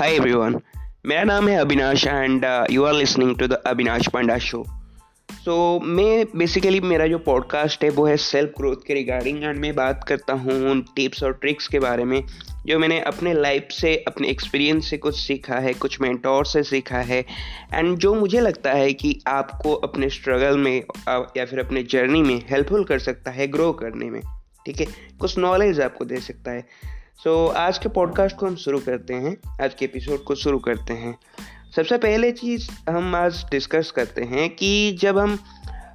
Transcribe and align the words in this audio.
Hi 0.00 0.14
everyone 0.14 0.60
मेरा 1.06 1.22
नाम 1.22 1.48
है 1.48 1.56
Avinash 1.56 2.06
and 2.06 2.66
you 2.70 2.84
are 2.84 2.94
listening 2.94 3.38
to 3.38 3.46
the 3.46 3.52
Avinash 3.52 4.08
Panda 4.08 4.38
show 4.38 4.64
so 5.32 5.80
मैं 5.80 6.26
basically 6.36 6.80
मेरा 6.80 7.06
जो 7.06 7.18
पॉडकास्ट 7.18 7.84
है, 7.84 7.90
वो 7.90 8.06
है 8.06 8.16
सेल्फ 8.16 8.50
ग्रोथ 8.58 8.76
के 8.86 8.94
रिगार्डिंग 8.94 9.44
एंड 9.44 9.58
मैं 9.58 9.74
बात 9.74 10.04
करता 10.08 10.32
हूँ 10.34 10.70
उन 10.70 10.84
टिप्स 10.96 11.22
और 11.22 11.32
ट्रिक्स 11.32 11.68
के 11.68 11.78
बारे 11.78 12.04
में, 12.04 12.24
जो 12.66 12.78
मैंने 12.78 13.00
अपने 13.00 13.34
लाइफ 13.34 13.68
से, 13.70 14.04
अपने 14.08 14.28
एक्सपीरियंस 14.28 14.90
से 14.90 14.98
कुछ 14.98 15.18
सीखा 15.20 15.56
है, 15.56 15.74
कुछ 15.74 16.00
मेंटोर 16.00 16.46
से 16.46 16.62
सीखा 16.62 16.98
है 16.98 17.24
एंड 17.74 17.98
जो 17.98 18.14
मुझे 18.14 18.40
लगता 18.40 18.72
है 18.72 18.92
कि 18.92 19.20
आपको 19.26 19.74
अपने 19.74 20.08
स्ट्रगल 20.08 20.58
में 20.58 20.76
या 21.36 21.44
फिर 21.44 21.60
अपने 21.60 21.82
जर्नी 21.82 22.22
में 22.22 22.42
हेल्पफुल 22.50 22.84
कर 22.84 22.98
सकता 22.98 23.30
है 23.30 23.46
ग्रो 23.46 23.72
करने 23.72 24.10
में, 24.10 24.20
ठीक 24.66 24.80
है? 24.80 24.86
कुछ 25.20 25.38
नॉलेज 25.38 25.80
आपको 25.80 26.04
दे 26.04 26.20
सकता 26.20 26.50
है। 26.50 26.90
सो 27.16 27.48
so, 27.48 27.54
आज 27.54 27.78
के 27.78 27.88
पॉडकास्ट 27.88 28.36
को 28.36 28.46
हम 28.46 28.56
शुरू 28.56 28.80
करते 28.80 29.14
हैं। 29.14 29.64
आज 29.64 29.74
के 29.74 29.84
एपिसोड 29.84 30.24
को 30.24 30.34
शुरू 30.34 30.58
करते 30.58 30.92
हैं। 30.92 31.18
सबसे 31.76 31.98
पहले 31.98 32.32
चीज़ 32.32 32.90
हम 32.90 33.14
आज 33.14 33.44
डिस्कस 33.50 33.90
करते 33.90 34.22
हैं 34.22 34.50
कि 34.50 34.92
जब 35.00 35.18
हम 35.18 35.38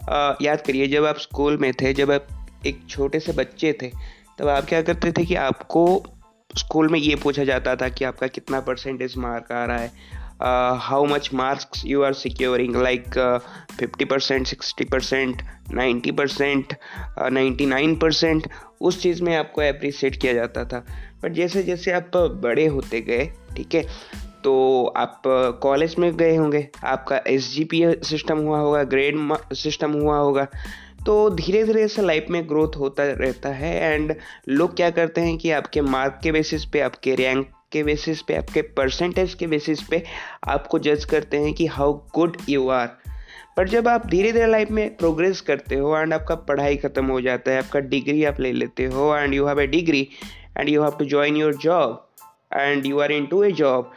आ, 0.10 0.34
याद 0.42 0.62
करिए 0.62 0.88
जब 0.88 1.06
आप 1.06 1.18
स्कूल 1.18 1.58
में 1.58 1.74
थे 1.74 1.94
जब 1.94 2.12
आप 2.12 2.28
एक 2.66 2.82
छोटे 2.90 3.20
से 3.20 3.32
बच्चे 3.32 3.78
थे 3.82 3.92
तब 4.40 4.48
आप 4.48 4.66
क्या 4.66 4.82
करते 4.82 5.12
थे 5.12 5.26
कि 5.26 5.36
आपको 5.36 6.04
स्कूल 6.58 6.90
में 6.90 7.00
ये 7.00 7.16
पूछा 7.16 7.44
जाता 7.44 7.76
था 7.76 7.90
कि 7.90 8.06
आपका 8.06 8.28
कितना 8.28 8.60
परसेंटेज 8.60 9.18
मार्क 9.18 9.52
आ 9.52 9.66
रहा 9.66 9.78
है? 9.78 9.92
Marks 10.42 11.86
you 11.86 12.02
are 12.04 12.14
securing 12.14 12.76
like 12.76 13.20
fifty 13.80 14.06
percent 14.06 14.48
sixty 14.48 14.86
percent 14.86 15.42
ninety 15.74 16.12
percent 16.12 16.74
ninety 17.32 17.66
nine 17.66 17.96
percent 17.96 18.48
उस 18.82 19.02
चीज़ 19.02 19.24
में 19.24 19.36
आपको 19.36 19.62
अप्रिसिएट 19.62 20.16
किया 20.22 20.34
जाता 20.34 20.66
था। 20.66 20.86
बट 21.24 21.32
जैसे 21.32 21.64
जैसे 21.64 21.92
आप 21.92 22.18
बड़े 22.44 22.66
होते 22.66 23.02
गए, 23.02 23.30
ठीक 23.56 23.76
है 23.76 23.84
तो 24.44 24.86
आप 24.98 25.22
कॉलेज 25.62 25.96
में 26.00 26.16
गए 26.18 26.36
होंगे, 26.36 26.68
आपका 26.84 27.22
एस 27.28 27.54
सिस्टम 28.10 28.38
हुआ 28.38 28.60
होगा 28.60 28.84
ग्रेड 28.84 29.18
सिस्टम 29.54 29.92
हुआ 29.92 30.18
होगा 30.18 30.48
तो 31.06 31.30
धीरे 31.30 31.64
धीरे 31.64 31.88
से 31.88 32.02
लाइफ 32.02 32.26
में 32.30 32.48
ग्रोथ 32.50 32.76
होता 32.78 33.04
रहता 33.04 33.50
है। 33.50 33.94
एंड 33.94 34.16
लोग 34.50 34.76
क्या 34.76 34.90
करते 34.90 35.22
हैं 35.22 35.38
कि 35.38 35.52
आपके 35.52 35.82
मार्क 35.82 36.20
के 36.24 36.32
बेसिस 36.32 36.66
पे 36.66 36.80
आपके 36.82 37.16
रैंक 37.16 37.50
के 37.76 37.84
बेसिस 37.84 38.22
पे, 38.22 38.36
आपके 38.36 38.62
परसेंटेज 38.78 39.34
के 39.34 39.48
बेसिस 39.48 39.82
पे 39.84 40.04
आपको 40.48 40.80
जज 40.80 41.06
करते 41.06 41.38
हैं 41.38 41.54
कि 41.54 41.66
हाउ 41.70 41.94
गुड 42.16 42.38
यू 42.50 42.68
आर 42.70 42.88
पर 43.58 43.68
जब 43.70 43.88
आप 43.88 44.08
धीरे 44.08 44.32
धीरे 44.32 44.48
लाइफ 44.48 44.72
में 44.72 44.96
प्रोग्रेस 44.98 45.42
करते 45.42 45.76
हो 45.76 45.98
एंड 45.98 46.14
आपका 46.14 46.36
पढ़ाई 46.48 46.76
ख़त्म 46.78 47.06
हो 47.06 47.20
जाता 47.22 47.52
है, 47.52 47.58
आपका 47.58 47.80
डिग्री 47.82 48.24
आप 48.24 48.40
ले 48.40 48.52
लेते 48.52 48.86
हो 48.86 49.16
and 49.16 49.34
you 49.34 49.46
have 49.46 49.62
a 49.62 49.68
degree 49.68 50.08
and 50.58 50.70
you 50.70 50.82
have 50.84 50.98
to 51.00 51.06
join 51.06 51.36
your 51.38 51.56
job 51.56 52.02
and 52.54 52.86
you 52.86 53.00
are 53.00 53.12
into 53.26 53.44
a 53.44 53.52
job 53.54 53.92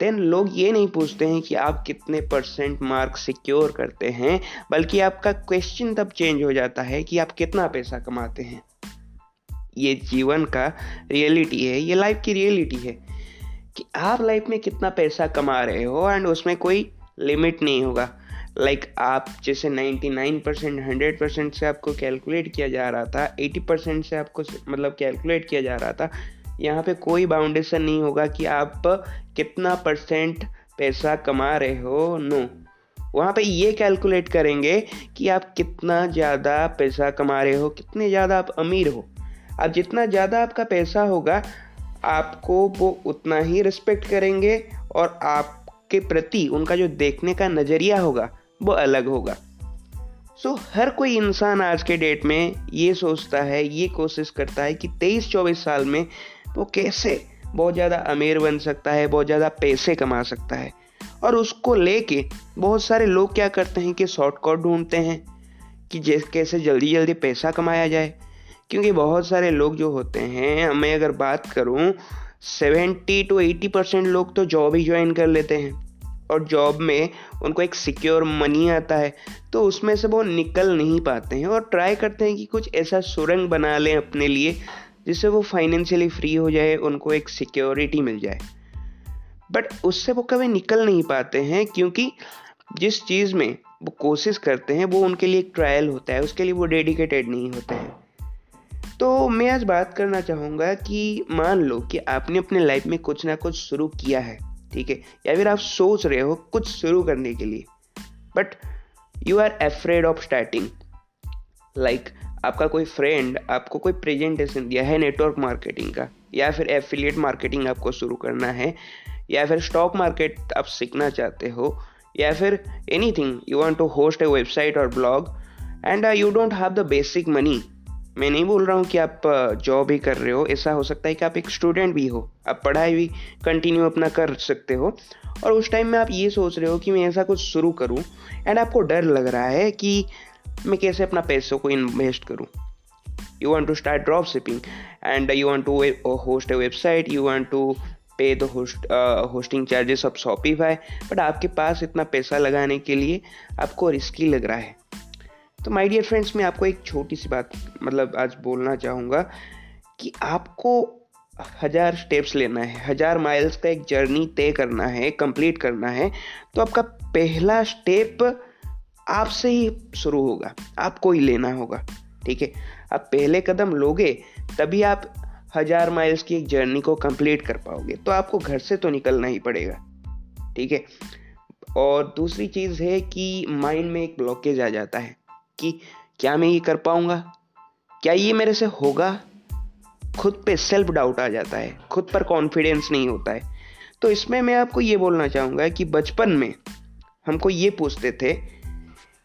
then 0.00 0.18
लोग 0.18 0.48
ये 0.52 0.70
नहीं 0.72 0.88
पूछते 0.88 1.26
हैं 1.28 1.40
कि 1.42 1.54
आप 1.54 1.82
कितने 1.86 2.20
परसेंट 2.28 2.82
मार्क 2.82 3.16
सिक्योर 3.16 3.72
करते 3.72 4.10
हैं, 4.10 4.40
बल्कि 4.70 5.00
आपका 5.00 5.32
क्वेश्चन 5.32 5.94
तब 5.94 6.10
चेंज 6.16 6.42
हो 6.42 6.52
जाता 6.52 6.82
है 6.82 7.02
कि 7.02 7.18
आप 7.18 7.32
कितना 7.32 7.66
पैसा 7.68 7.98
कमाते 7.98 8.42
हैं। 8.42 8.62
ये 9.78 9.94
जीवन 10.04 10.44
का 10.46 10.66
रियलिटी 11.10 11.64
है, 11.66 11.78
ये 11.80 11.94
लाइफ 11.94 12.22
की 12.24 12.32
रियलिटी 12.32 12.76
है। 12.76 12.96
कि 13.76 13.84
आप 13.96 14.22
लाइफ 14.22 14.48
में 14.48 14.58
कितना 14.58 14.90
पैसा 14.90 15.26
कमा 15.26 15.60
रहे 15.62 15.84
हो 15.84 16.10
एंड 16.10 16.26
उसमें 16.26 16.56
कोई 16.56 16.90
लिमिट 17.20 17.62
नहीं 17.62 17.82
होगा। 17.84 18.08
लाइक 18.58 18.80
like 18.80 18.98
आप 18.98 19.26
जैसे 19.44 19.68
99 19.70 20.40
परसेंट 20.44 20.80
हंड्रेड 20.80 21.18
परसेंट 21.20 21.54
से 21.54 21.66
आपको 21.66 21.92
कैलकुलेट 21.92 22.52
किया 22.54 22.68
जा 22.68 22.88
रहा 22.90 23.04
था 23.04 23.36
80 23.36 23.60
परसेंट 23.68 24.04
से 24.04 24.16
आपको 24.16 24.42
मतलब 24.68 24.96
कैलकुलेट 24.98 25.48
किया 25.48 25.60
जा 25.62 25.76
रहा 25.76 25.92
था, 25.92 26.10
यहाँ 26.60 26.82
पे 26.82 26.94
कोई 26.94 27.26
बाउंडेशन 27.26 27.82
नहीं 27.82 28.02
होगा 28.02 28.26
कि 28.26 28.44
आप 28.46 28.82
कितना 29.36 29.74
परसेंट 29.74 30.44
पैसा 30.78 31.14
कमा 31.16 31.56
रहे 31.56 31.78
हो 31.78 32.18
नो 32.18 32.46
वहाँ 33.14 33.32
पे 33.32 33.42
ये 33.42 33.72
कैलकुलेट 33.72 34.28
करेंगे 34.28 34.80
कि 35.16 35.28
आप 35.28 35.52
कितना 35.54 36.06
ज़्यादा 36.06 36.66
पैसा 36.78 37.10
कमा 37.10 37.42
रहे 37.42 37.54
हो, 37.54 37.68
कितने 37.68 38.08
ज़्यादा 38.08 38.38
आप 38.38 38.50
अमीर 38.58 38.88
हो। 38.88 39.04
अब 39.60 39.72
जितना 39.72 40.06
ज़्यादा 40.06 40.42
आपका 40.42 40.64
पैसा 40.64 41.02
होगा 41.02 41.42
आपको 42.04 42.66
वो 42.68 42.90
उतना 43.06 43.38
ही 43.38 43.62
रिस्पेक्ट 43.62 44.08
करेंगे 44.08 44.62
और 44.94 45.18
आपके 45.22 46.00
प्रति 46.00 46.46
उनका 46.48 46.76
जो 46.76 46.88
देखने 46.88 47.34
का 47.34 47.48
नज़रिया 47.48 48.00
होगा 48.00 48.28
वो 48.62 48.72
अलग 48.72 49.06
होगा। 49.06 49.36
सो 50.36 50.48
so, 50.48 50.60
हर 50.74 50.90
कोई 50.90 51.16
इंसान 51.16 51.60
आज 51.62 51.82
के 51.82 51.96
डेट 51.96 52.24
में 52.24 52.54
ये 52.72 52.94
सोचता 52.94 53.42
है 53.42 53.64
ये 53.68 53.88
कोशिश 53.88 54.30
करता 54.30 54.62
है 54.62 54.74
कि 54.74 54.88
तेईस 55.00 55.28
चौबीस 55.28 55.64
साल 55.64 55.84
में 55.84 56.06
वो 56.56 56.64
कैसे 56.64 57.20
बहुत 57.46 57.74
ज़्यादा 57.74 57.96
अमीर 57.96 58.38
बन 58.38 58.58
सकता 58.58 58.92
है 58.92 59.06
बहुत 59.06 59.26
ज़्यादा 59.26 59.48
पैसे 59.60 59.94
कमा 59.94 60.22
सकता 60.22 60.56
है। 60.56 60.72
और 61.24 61.36
उसको 61.36 61.74
लेके 61.74 62.24
बहुत 62.58 62.82
सारे 62.84 63.06
लोग 63.06 63.34
क्या 63.34 63.48
करते 63.48 63.80
हैं 63.80 63.92
कि 63.94 64.06
शॉर्टकट 64.06 64.62
ढूंढते 64.62 64.96
हैं 64.96 65.22
कि 65.92 65.98
जैसे 65.98 66.30
कैसे 66.32 66.60
जल्दी 66.60 66.92
जल्दी 66.92 67.14
पैसा 67.14 67.50
कमाया 67.50 67.86
जाए। 67.88 68.14
क्योंकि 68.70 68.92
बहुत 68.92 69.26
सारे 69.26 69.50
लोग 69.50 69.76
जो 69.76 69.90
होते 69.90 70.20
हैं, 70.20 70.70
मैं 70.70 70.94
अगर 70.94 71.12
बात 71.12 71.46
करूँ, 71.46 71.92
सेवेंटी 72.40 73.22
टू 73.22 73.40
एटी 73.40 73.68
परसेंट 73.68 74.06
लोग 74.06 74.34
तो 74.36 74.44
जॉब 74.44 74.74
ही 74.74 74.84
ज्वाइन 74.84 75.12
कर 75.12 75.26
लेते 75.26 75.56
हैं। 75.56 75.92
और 76.30 76.44
जॉब 76.44 76.78
में 76.80 77.08
उनको 77.42 77.62
एक 77.62 77.74
सिक्योर 77.74 78.24
मनी 78.24 78.68
आता 78.68 78.96
है 78.96 79.14
तो 79.52 79.62
उसमें 79.62 79.96
से 79.96 80.08
वो 80.08 80.22
निकल 80.22 80.70
नहीं 80.76 81.00
पाते 81.00 81.36
हैं 81.36 81.46
और 81.46 81.68
ट्राई 81.70 81.94
करते 81.94 82.24
हैं 82.24 82.36
कि 82.36 82.44
कुछ 82.44 82.74
ऐसा 82.74 83.00
सुरंग 83.00 83.48
बना 83.48 83.78
लें 83.78 83.96
अपने 83.96 84.28
लिए, 84.28 84.52
जिससे 85.06 85.28
वो 85.28 85.42
फाइनेंशियली 85.42 86.08
फ्री 86.08 86.34
हो 86.34 86.50
जाए, 86.50 86.76
उनको 86.76 87.12
एक 87.12 87.28
सिक्योरिटी 87.28 88.00
मिल 88.00 88.20
जाए। 88.20 88.38
बट 89.52 89.66
उससे 89.84 90.12
वो 90.12 90.22
कभी 90.22 90.48
निकल 90.48 90.86
नहीं 90.86 91.02
पाते 91.02 91.38
हैं, 91.38 91.66
क्योंकि 91.66 92.12
जिस 92.78 93.02
चीज़ 93.04 93.34
में 93.34 93.58
वो 93.82 93.90
कोशिश 93.90 94.38
करते 94.38 94.74
हैं, 94.74 94.84
वो 94.84 95.00
उनके 95.00 95.26
लिए 95.26 95.40
एक 95.40 95.52
ट्रायल 95.54 95.88
होता 95.88 96.14
है, 96.14 96.22
उसके 96.22 96.42
लिए 96.42 96.52
वो 96.52 96.66
डेडिकेटेड 96.66 97.28
नहीं 97.28 97.50
होते 97.50 97.74
हैं। 97.74 98.01
तो 99.00 99.28
मैं 99.28 99.50
आज 99.50 99.64
बात 99.64 99.94
करना 99.94 100.20
चाहूँगा 100.20 100.74
कि 100.74 101.24
मान 101.30 101.60
लो 101.60 101.80
कि 101.80 101.98
आपने 101.98 102.38
अपने 102.38 102.58
लाइफ 102.58 102.86
में 102.86 102.98
कुछ 102.98 103.26
ना 103.26 103.34
कुछ 103.36 103.54
शुरू 103.54 103.88
किया 103.88 104.20
है, 104.20 104.38
ठीक 104.72 104.90
है? 104.90 105.00
या 105.26 105.34
फिर 105.36 105.48
आप 105.48 105.58
सोच 105.58 106.06
रहे 106.06 106.20
हो 106.20 106.34
कुछ 106.34 106.68
शुरू 106.68 107.02
करने 107.02 107.34
के 107.34 107.44
लिए 107.44 107.64
but 108.36 108.54
you 109.26 109.38
are 109.38 109.58
afraid 109.62 110.06
of 110.06 110.22
starting 110.22 110.68
like 111.78 112.08
आपका 112.44 112.66
कोई 112.66 112.84
फ्रेंड 112.84 113.38
आपको 113.50 113.78
कोई 113.78 113.92
प्रेजेंटेशन 113.92 114.68
दिया 114.68 114.82
है 114.82 114.98
नेटवर्क 114.98 115.34
मार्केटिंग 115.38 115.94
का, 115.94 116.08
या 116.34 116.50
फिर 116.50 116.66
एफिलिएट 116.66 117.16
मार्केटिंग 117.16 117.68
आपको 117.68 117.92
शुरू 117.92 118.16
करना 118.16 118.46
है, 118.46 118.74
या 119.30 119.46
फिर 119.46 119.60
स्टॉक 119.60 119.96
मार्केट 119.96 120.36
आप 120.56 120.64
सीखना 120.64 121.10
चाहते 121.10 121.48
हो, 121.48 121.78
या 122.20 122.32
फिर 122.32 122.64
anything 123.12 123.40
you 123.48 123.58
want 123.58 123.78
to 123.78 123.86
host 123.86 124.22
a 124.22 124.26
website 124.26 124.78
और 124.78 124.88
blog 124.88 125.34
and 125.84 126.04
you 126.04 126.30
don't 126.30 126.54
have 126.54 126.70
the 126.70 126.80
basic 126.80 127.28
money 127.28 127.62
मैं 128.18 128.30
नहीं 128.30 128.44
बोल 128.44 128.64
रहा 128.66 128.76
हूँ 128.76 128.84
कि 128.84 128.98
आप 128.98 129.22
जॉब 129.64 129.90
ही 129.90 129.98
कर 129.98 130.16
रहे 130.16 130.32
हो। 130.32 130.46
ऐसा 130.46 130.72
हो 130.72 130.82
सकता 130.82 131.08
है 131.08 131.14
कि 131.14 131.24
आप 131.24 131.36
एक 131.36 131.48
स्टूडेंट 131.50 131.94
भी 131.94 132.06
हो। 132.06 132.30
आप 132.48 132.60
पढ़ाई 132.64 132.94
भी 132.94 133.06
कंटिन्यू 133.44 133.84
अपना 133.84 134.08
कर 134.08 134.34
सकते 134.34 134.74
हो। 134.74 134.96
और 135.44 135.52
उस 135.52 135.70
टाइम 135.70 135.86
में 135.86 135.98
आप 135.98 136.08
ये 136.10 136.28
सोच 136.30 136.58
रहे 136.58 136.70
हो 136.70 136.78
कि 136.78 136.90
मैं 136.90 137.00
ऐसा 137.00 137.22
कुछ 137.22 137.40
शुरू 137.40 137.70
करूँ 137.72 137.98
एंड 138.46 138.58
आपको 138.58 138.80
डर 138.80 139.04
लग 139.04 139.26
रहा 139.26 139.46
है 139.46 139.70
कि 139.70 140.04
मैं 140.66 140.78
कैसे 140.78 141.02
अपना 141.02 141.20
पैसों 141.20 141.58
को 141.58 141.70
इन्वेस्ट 141.70 142.24
करूँ। 142.24 142.46
You 143.42 143.50
want 143.50 143.68
to 143.68 143.74
start 143.74 144.02
drop 144.02 144.24
shipping 144.24 144.60
and 145.04 145.30
you 145.30 145.48
want 145.48 145.66
to 145.66 145.82
host 146.16 146.52
a 146.52 146.54
website 146.54 147.12
you 147.12 147.22
want 147.22 147.50
to 147.50 147.74
pay 148.18 148.34
the 148.34 148.42
host 148.42 148.86
hosting 149.32 149.66
charges 149.66 150.04
of 150.06 150.16
Shopify 150.18 150.74
but 151.10 151.20
आपके 151.20 151.48
पास 151.48 151.82
इतना 151.82 152.04
पैसा 152.04 152.38
लगाने 152.38 152.78
के 152.78 152.94
लिए 152.94 153.20
आपको 153.60 153.90
रिस्की 153.90 154.28
लग 154.28 154.44
रहा 154.44 154.56
है। 154.56 154.76
तो 155.64 155.70
माय 155.70 155.88
डियर 155.88 156.02
फ्रेंड्स 156.02 156.34
मैं 156.36 156.44
आपको 156.44 156.66
एक 156.66 156.80
छोटी 156.86 157.16
सी 157.16 157.28
बात 157.28 157.50
मतलब 157.82 158.16
आज 158.18 158.34
बोलना 158.42 158.74
चाहूँगा 158.76 159.20
कि 160.00 160.12
आपको 160.22 160.72
हज़ार 161.62 161.94
स्टेप्स 161.96 162.34
लेना 162.34 162.60
है, 162.60 162.84
हज़ार 162.86 163.18
माइल्स 163.18 163.56
का 163.56 163.68
एक 163.68 163.84
जर्नी 163.88 164.26
तय 164.36 164.50
करना 164.52 164.86
है 164.86 165.10
कंप्लीट 165.10 165.58
करना 165.58 165.88
है 165.88 166.10
तो 166.54 166.62
आपका 166.62 166.82
पहला 166.82 167.62
स्टेप 167.64 168.22
आपसे 169.08 169.50
ही 169.50 169.70
शुरू 169.96 170.22
होगा, 170.22 170.54
आपको 170.78 171.12
ही 171.12 171.20
लेना 171.20 171.52
होगा, 171.52 171.84
ठीक 172.26 172.42
है? 172.42 172.52
आप 172.92 173.08
पहले 173.12 173.40
कदम 173.40 173.74
लोगे, 173.74 174.12
तभी 174.58 174.82
आप 174.82 175.12
हज़ार 175.56 175.90
माइल्स 175.90 176.22
की 176.22 176.36
एक 176.36 176.46
जर्नी 176.48 176.80
को 176.80 176.94
कंप्लीट 176.96 177.46
कर 177.46 177.56
पाओगे 177.60 177.96
तो 177.96 178.12
आपको 178.12 178.38
घर 178.38 178.58
से 178.58 178.76
तो 178.76 178.90
निकलना 178.90 179.26
ही 179.26 179.38
पड़ेगा, 179.38 179.80
ठीक 180.56 180.72
है? 180.72 180.84
और 181.76 182.12
दूसरी 182.16 182.46
चीज़ 182.48 182.82
है 182.82 183.00
कि 183.00 183.46
माइंड 183.48 183.90
में 183.90 184.02
एक 184.02 184.14
ब्लॉकेज 184.18 184.60
आ 184.60 184.68
जाता 184.68 184.98
है 184.98 185.16
कि 185.58 185.80
क्या 186.20 186.36
मैं 186.36 186.48
ये 186.48 186.60
कर 186.60 186.76
पाऊँगा? 186.76 187.32
क्या 188.02 188.12
ये 188.12 188.32
मेरे 188.32 188.54
से 188.54 188.66
होगा? 188.66 189.20
खुद 190.18 190.42
पे 190.46 190.56
सेल्फ 190.56 190.90
डाउट 190.90 191.20
आ 191.20 191.28
जाता 191.28 191.58
है। 191.58 191.78
खुद 191.90 192.08
पर 192.12 192.22
कॉन्फिडेंस 192.22 192.88
नहीं 192.92 193.08
होता 193.08 193.32
है। 193.32 193.58
तो 194.02 194.10
इसमें 194.10 194.42
मैं 194.42 194.54
आपको 194.54 194.80
ये 194.80 194.96
बोलना 194.96 195.28
चाहूँगा 195.28 195.68
कि 195.68 195.84
बचपन 195.84 196.30
में 196.30 196.54
हमको 197.26 197.50
ये 197.50 197.70
पूछते 197.70 198.12
थे 198.12 198.32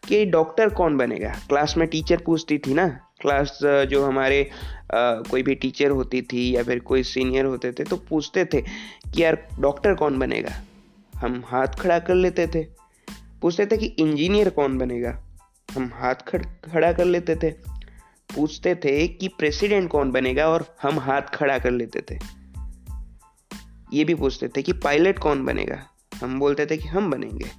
कि 0.08 0.24
डॉक्टर 0.26 0.68
कौन 0.68 0.96
बनेगा? 0.96 1.34
क्लास 1.48 1.76
में 1.76 1.88
टीचर 1.88 2.22
पूछती 2.26 2.58
थी 2.58 2.74
ना? 2.74 2.88
क्लास 3.20 3.58
जो 3.62 4.04
हमारे 4.06 4.50
आ, 4.94 5.12
कोई 5.30 5.42
भी 5.42 5.54
टीचर 5.54 5.90
होती 5.90 6.22
थी 6.22 6.56
या 6.56 6.62
फिर 6.62 6.78
कोई 6.78 7.02
सीनियर 7.02 7.44
होते 7.44 7.72
थे 7.72 7.84
तो 7.84 7.96
पूछते 7.96 8.44
थे 8.44 8.60
कि 8.60 9.22
यार 9.22 9.48
डॉक्टर 9.60 9.94
कौन 9.94 10.18
बनेगा? 10.18 10.60
हम 11.14 11.42
हाथ 11.46 11.66
खड़ा 11.66 11.98
कर 11.98 12.14
लेते 12.14 12.46
थे। 12.46 12.62
पूछते 13.42 13.66
थे 13.66 13.76
कि 13.76 13.86
इंजीनियर 13.86 14.50
कौन 14.50 14.78
बनेगा? 14.78 15.22
हम 15.68 15.90
हाथ 15.94 16.14
खड़ा 16.14 16.92
कर 16.92 17.04
लेते 17.04 17.36
थे। 17.36 17.50
पूछते 18.30 18.74
थे 18.74 19.06
कि 19.08 19.28
प्रेसिडेंट 19.28 19.90
कौन 19.90 20.10
बनेगा 20.10 20.48
और 20.48 20.64
हम 20.82 20.98
हाथ 20.98 21.22
खड़ा 21.22 21.58
कर 21.58 21.70
लेते 21.70 22.00
थे। 22.10 22.18
ये 23.92 24.04
भी 24.04 24.14
पूछते 24.14 24.48
थे 24.48 24.62
कि 24.62 24.72
पायलट 24.72 25.18
कौन 25.18 25.44
बनेगा? 25.44 25.78
हम 26.20 26.38
बोलते 26.40 26.66
थे 26.66 26.76
कि 26.76 26.88
हम 26.88 27.10
बनेंगे। 27.10 27.50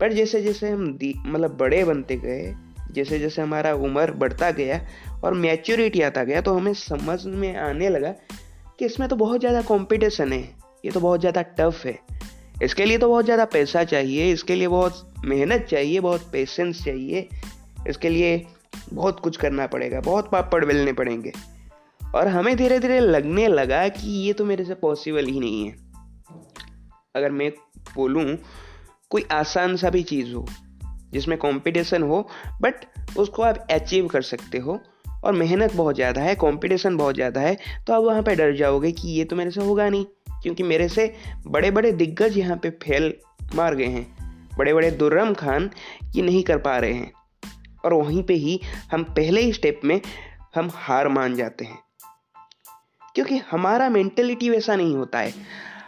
पर 0.00 0.12
जैसे 0.12 0.42
जैसे 0.42 0.70
हम 0.70 0.98
मतलब 1.26 1.56
बड़े 1.56 1.84
बनते 1.84 2.16
गए, 2.16 2.54
जैसे 2.92 3.18
जैसे 3.18 3.42
हमारा 3.42 3.74
उम्र 3.74 4.12
बढ़ता 4.12 4.50
गया 4.50 4.80
और 5.24 5.34
मैच्योरिटी 5.34 6.00
आता 6.02 6.24
गया 6.24 6.40
तो 6.40 6.54
हमें 6.54 6.74
समझ 6.74 7.24
में 7.26 7.56
आने 7.56 7.88
लगा 7.88 8.10
कि 8.78 8.84
इसमें 8.84 9.08
तो 9.08 9.16
बहुत 9.16 9.40
ज़्यादा 9.40 9.62
कंपटीशन 9.62 10.32
है। 10.32 10.42
ये 10.84 10.90
तो 10.90 11.00
बहुत 11.00 11.20
ज़्यादा 11.20 11.42
टफ 11.42 11.84
है। 11.86 11.98
इसके 12.62 12.84
लिए 12.84 12.98
तो 12.98 13.08
बहुत 13.08 13.24
ज़्यादा 13.24 13.44
पैसा 13.44 13.82
चाहिए, 13.84 14.32
इसके 14.32 14.54
लिए 14.54 14.68
बहुत 14.68 15.22
मेहनत 15.24 15.66
चाहिए, 15.70 16.00
बहुत 16.00 16.28
पेशेंस 16.32 16.84
चाहिए, 16.84 17.28
इसके 17.88 18.08
लिए 18.08 18.44
बहुत 18.92 19.20
कुछ 19.20 19.36
करना 19.36 19.66
पड़ेगा, 19.66 20.00
बहुत 20.00 20.30
पापड़ 20.30 20.64
बेलने 20.64 20.92
पड़ेंगे। 20.92 21.32
और 22.14 22.28
हमें 22.28 22.56
धीरे 22.56 22.78
धीरे 22.78 22.98
लगने 23.00 23.46
लगा 23.48 23.86
कि 23.90 24.10
ये 24.18 24.32
तो 24.32 24.44
मेरे 24.44 24.64
से 24.64 24.74
पॉसिबल 24.76 25.26
ही 25.26 25.40
नहीं 25.40 25.66
है। 25.66 25.74
अगर 27.14 27.30
मैं 27.30 27.50
बोलूँ, 27.96 28.24
कोई 29.10 29.24
आसान 29.32 29.76
सा 29.76 29.90
भी 29.90 30.02
चीज़ 30.04 30.32
हो, 30.34 30.46
जिसमें 31.12 31.36
कंपटीशन 31.38 32.02
हो 32.02 32.26
बट 32.62 32.84
उसको 33.18 33.42
आप 33.42 33.66
अचीव 33.70 34.06
कर 34.06 34.22
सकते 34.22 34.58
हो, 34.58 34.80
और 35.24 35.32
मेहनत 35.32 35.74
बहुत 35.74 35.94
ज़्यादा 35.94 36.20
है 36.20 36.34
कंपटीशन 36.36 36.96
बहुत 36.96 37.14
ज़्यादा 37.14 37.40
है 37.40 37.56
तो 37.86 37.92
आप 37.92 38.02
वहाँ 38.04 38.22
पे 38.22 38.34
डर 38.36 38.54
जाओगे 38.56 38.92
कि 38.92 39.08
ये 39.08 39.24
तो 39.24 39.36
मेरे 39.36 39.50
से 39.50 39.60
होगा 39.60 39.88
नहीं। 39.88 40.06
क्योंकि 40.42 40.62
मेरे 40.62 40.88
से 40.88 41.14
बड़े 41.46 41.70
बड़े 41.70 41.92
दिग्गज 41.92 42.38
यहाँ 42.38 42.56
पे 42.56 42.70
फेल 42.70 43.14
मार 43.54 43.74
गए 43.74 43.86
हैं। 43.86 44.22
बड़े 44.58 44.74
बड़े 44.74 44.90
दुर्रम 44.90 45.34
खान 45.34 45.70
ये 46.14 46.22
नहीं 46.22 46.42
कर 46.42 46.58
पा 46.58 46.78
रहे 46.78 46.92
हैं। 46.92 47.12
और 47.84 47.94
वहीं 47.94 48.22
पे 48.22 48.34
ही 48.34 48.60
हम 48.92 49.02
पहले 49.02 49.40
ही 49.40 49.52
स्टेप 49.52 49.80
में 49.84 50.00
हम 50.54 50.70
हार 50.74 51.08
मान 51.08 51.36
जाते 51.36 51.64
हैं। 51.64 51.78
क्योंकि 53.14 53.36
हमारा 53.50 53.88
मेंटेलिटी 53.88 54.50
वैसा 54.50 54.76
नहीं 54.76 54.96
होता 54.96 55.18
है। 55.18 55.32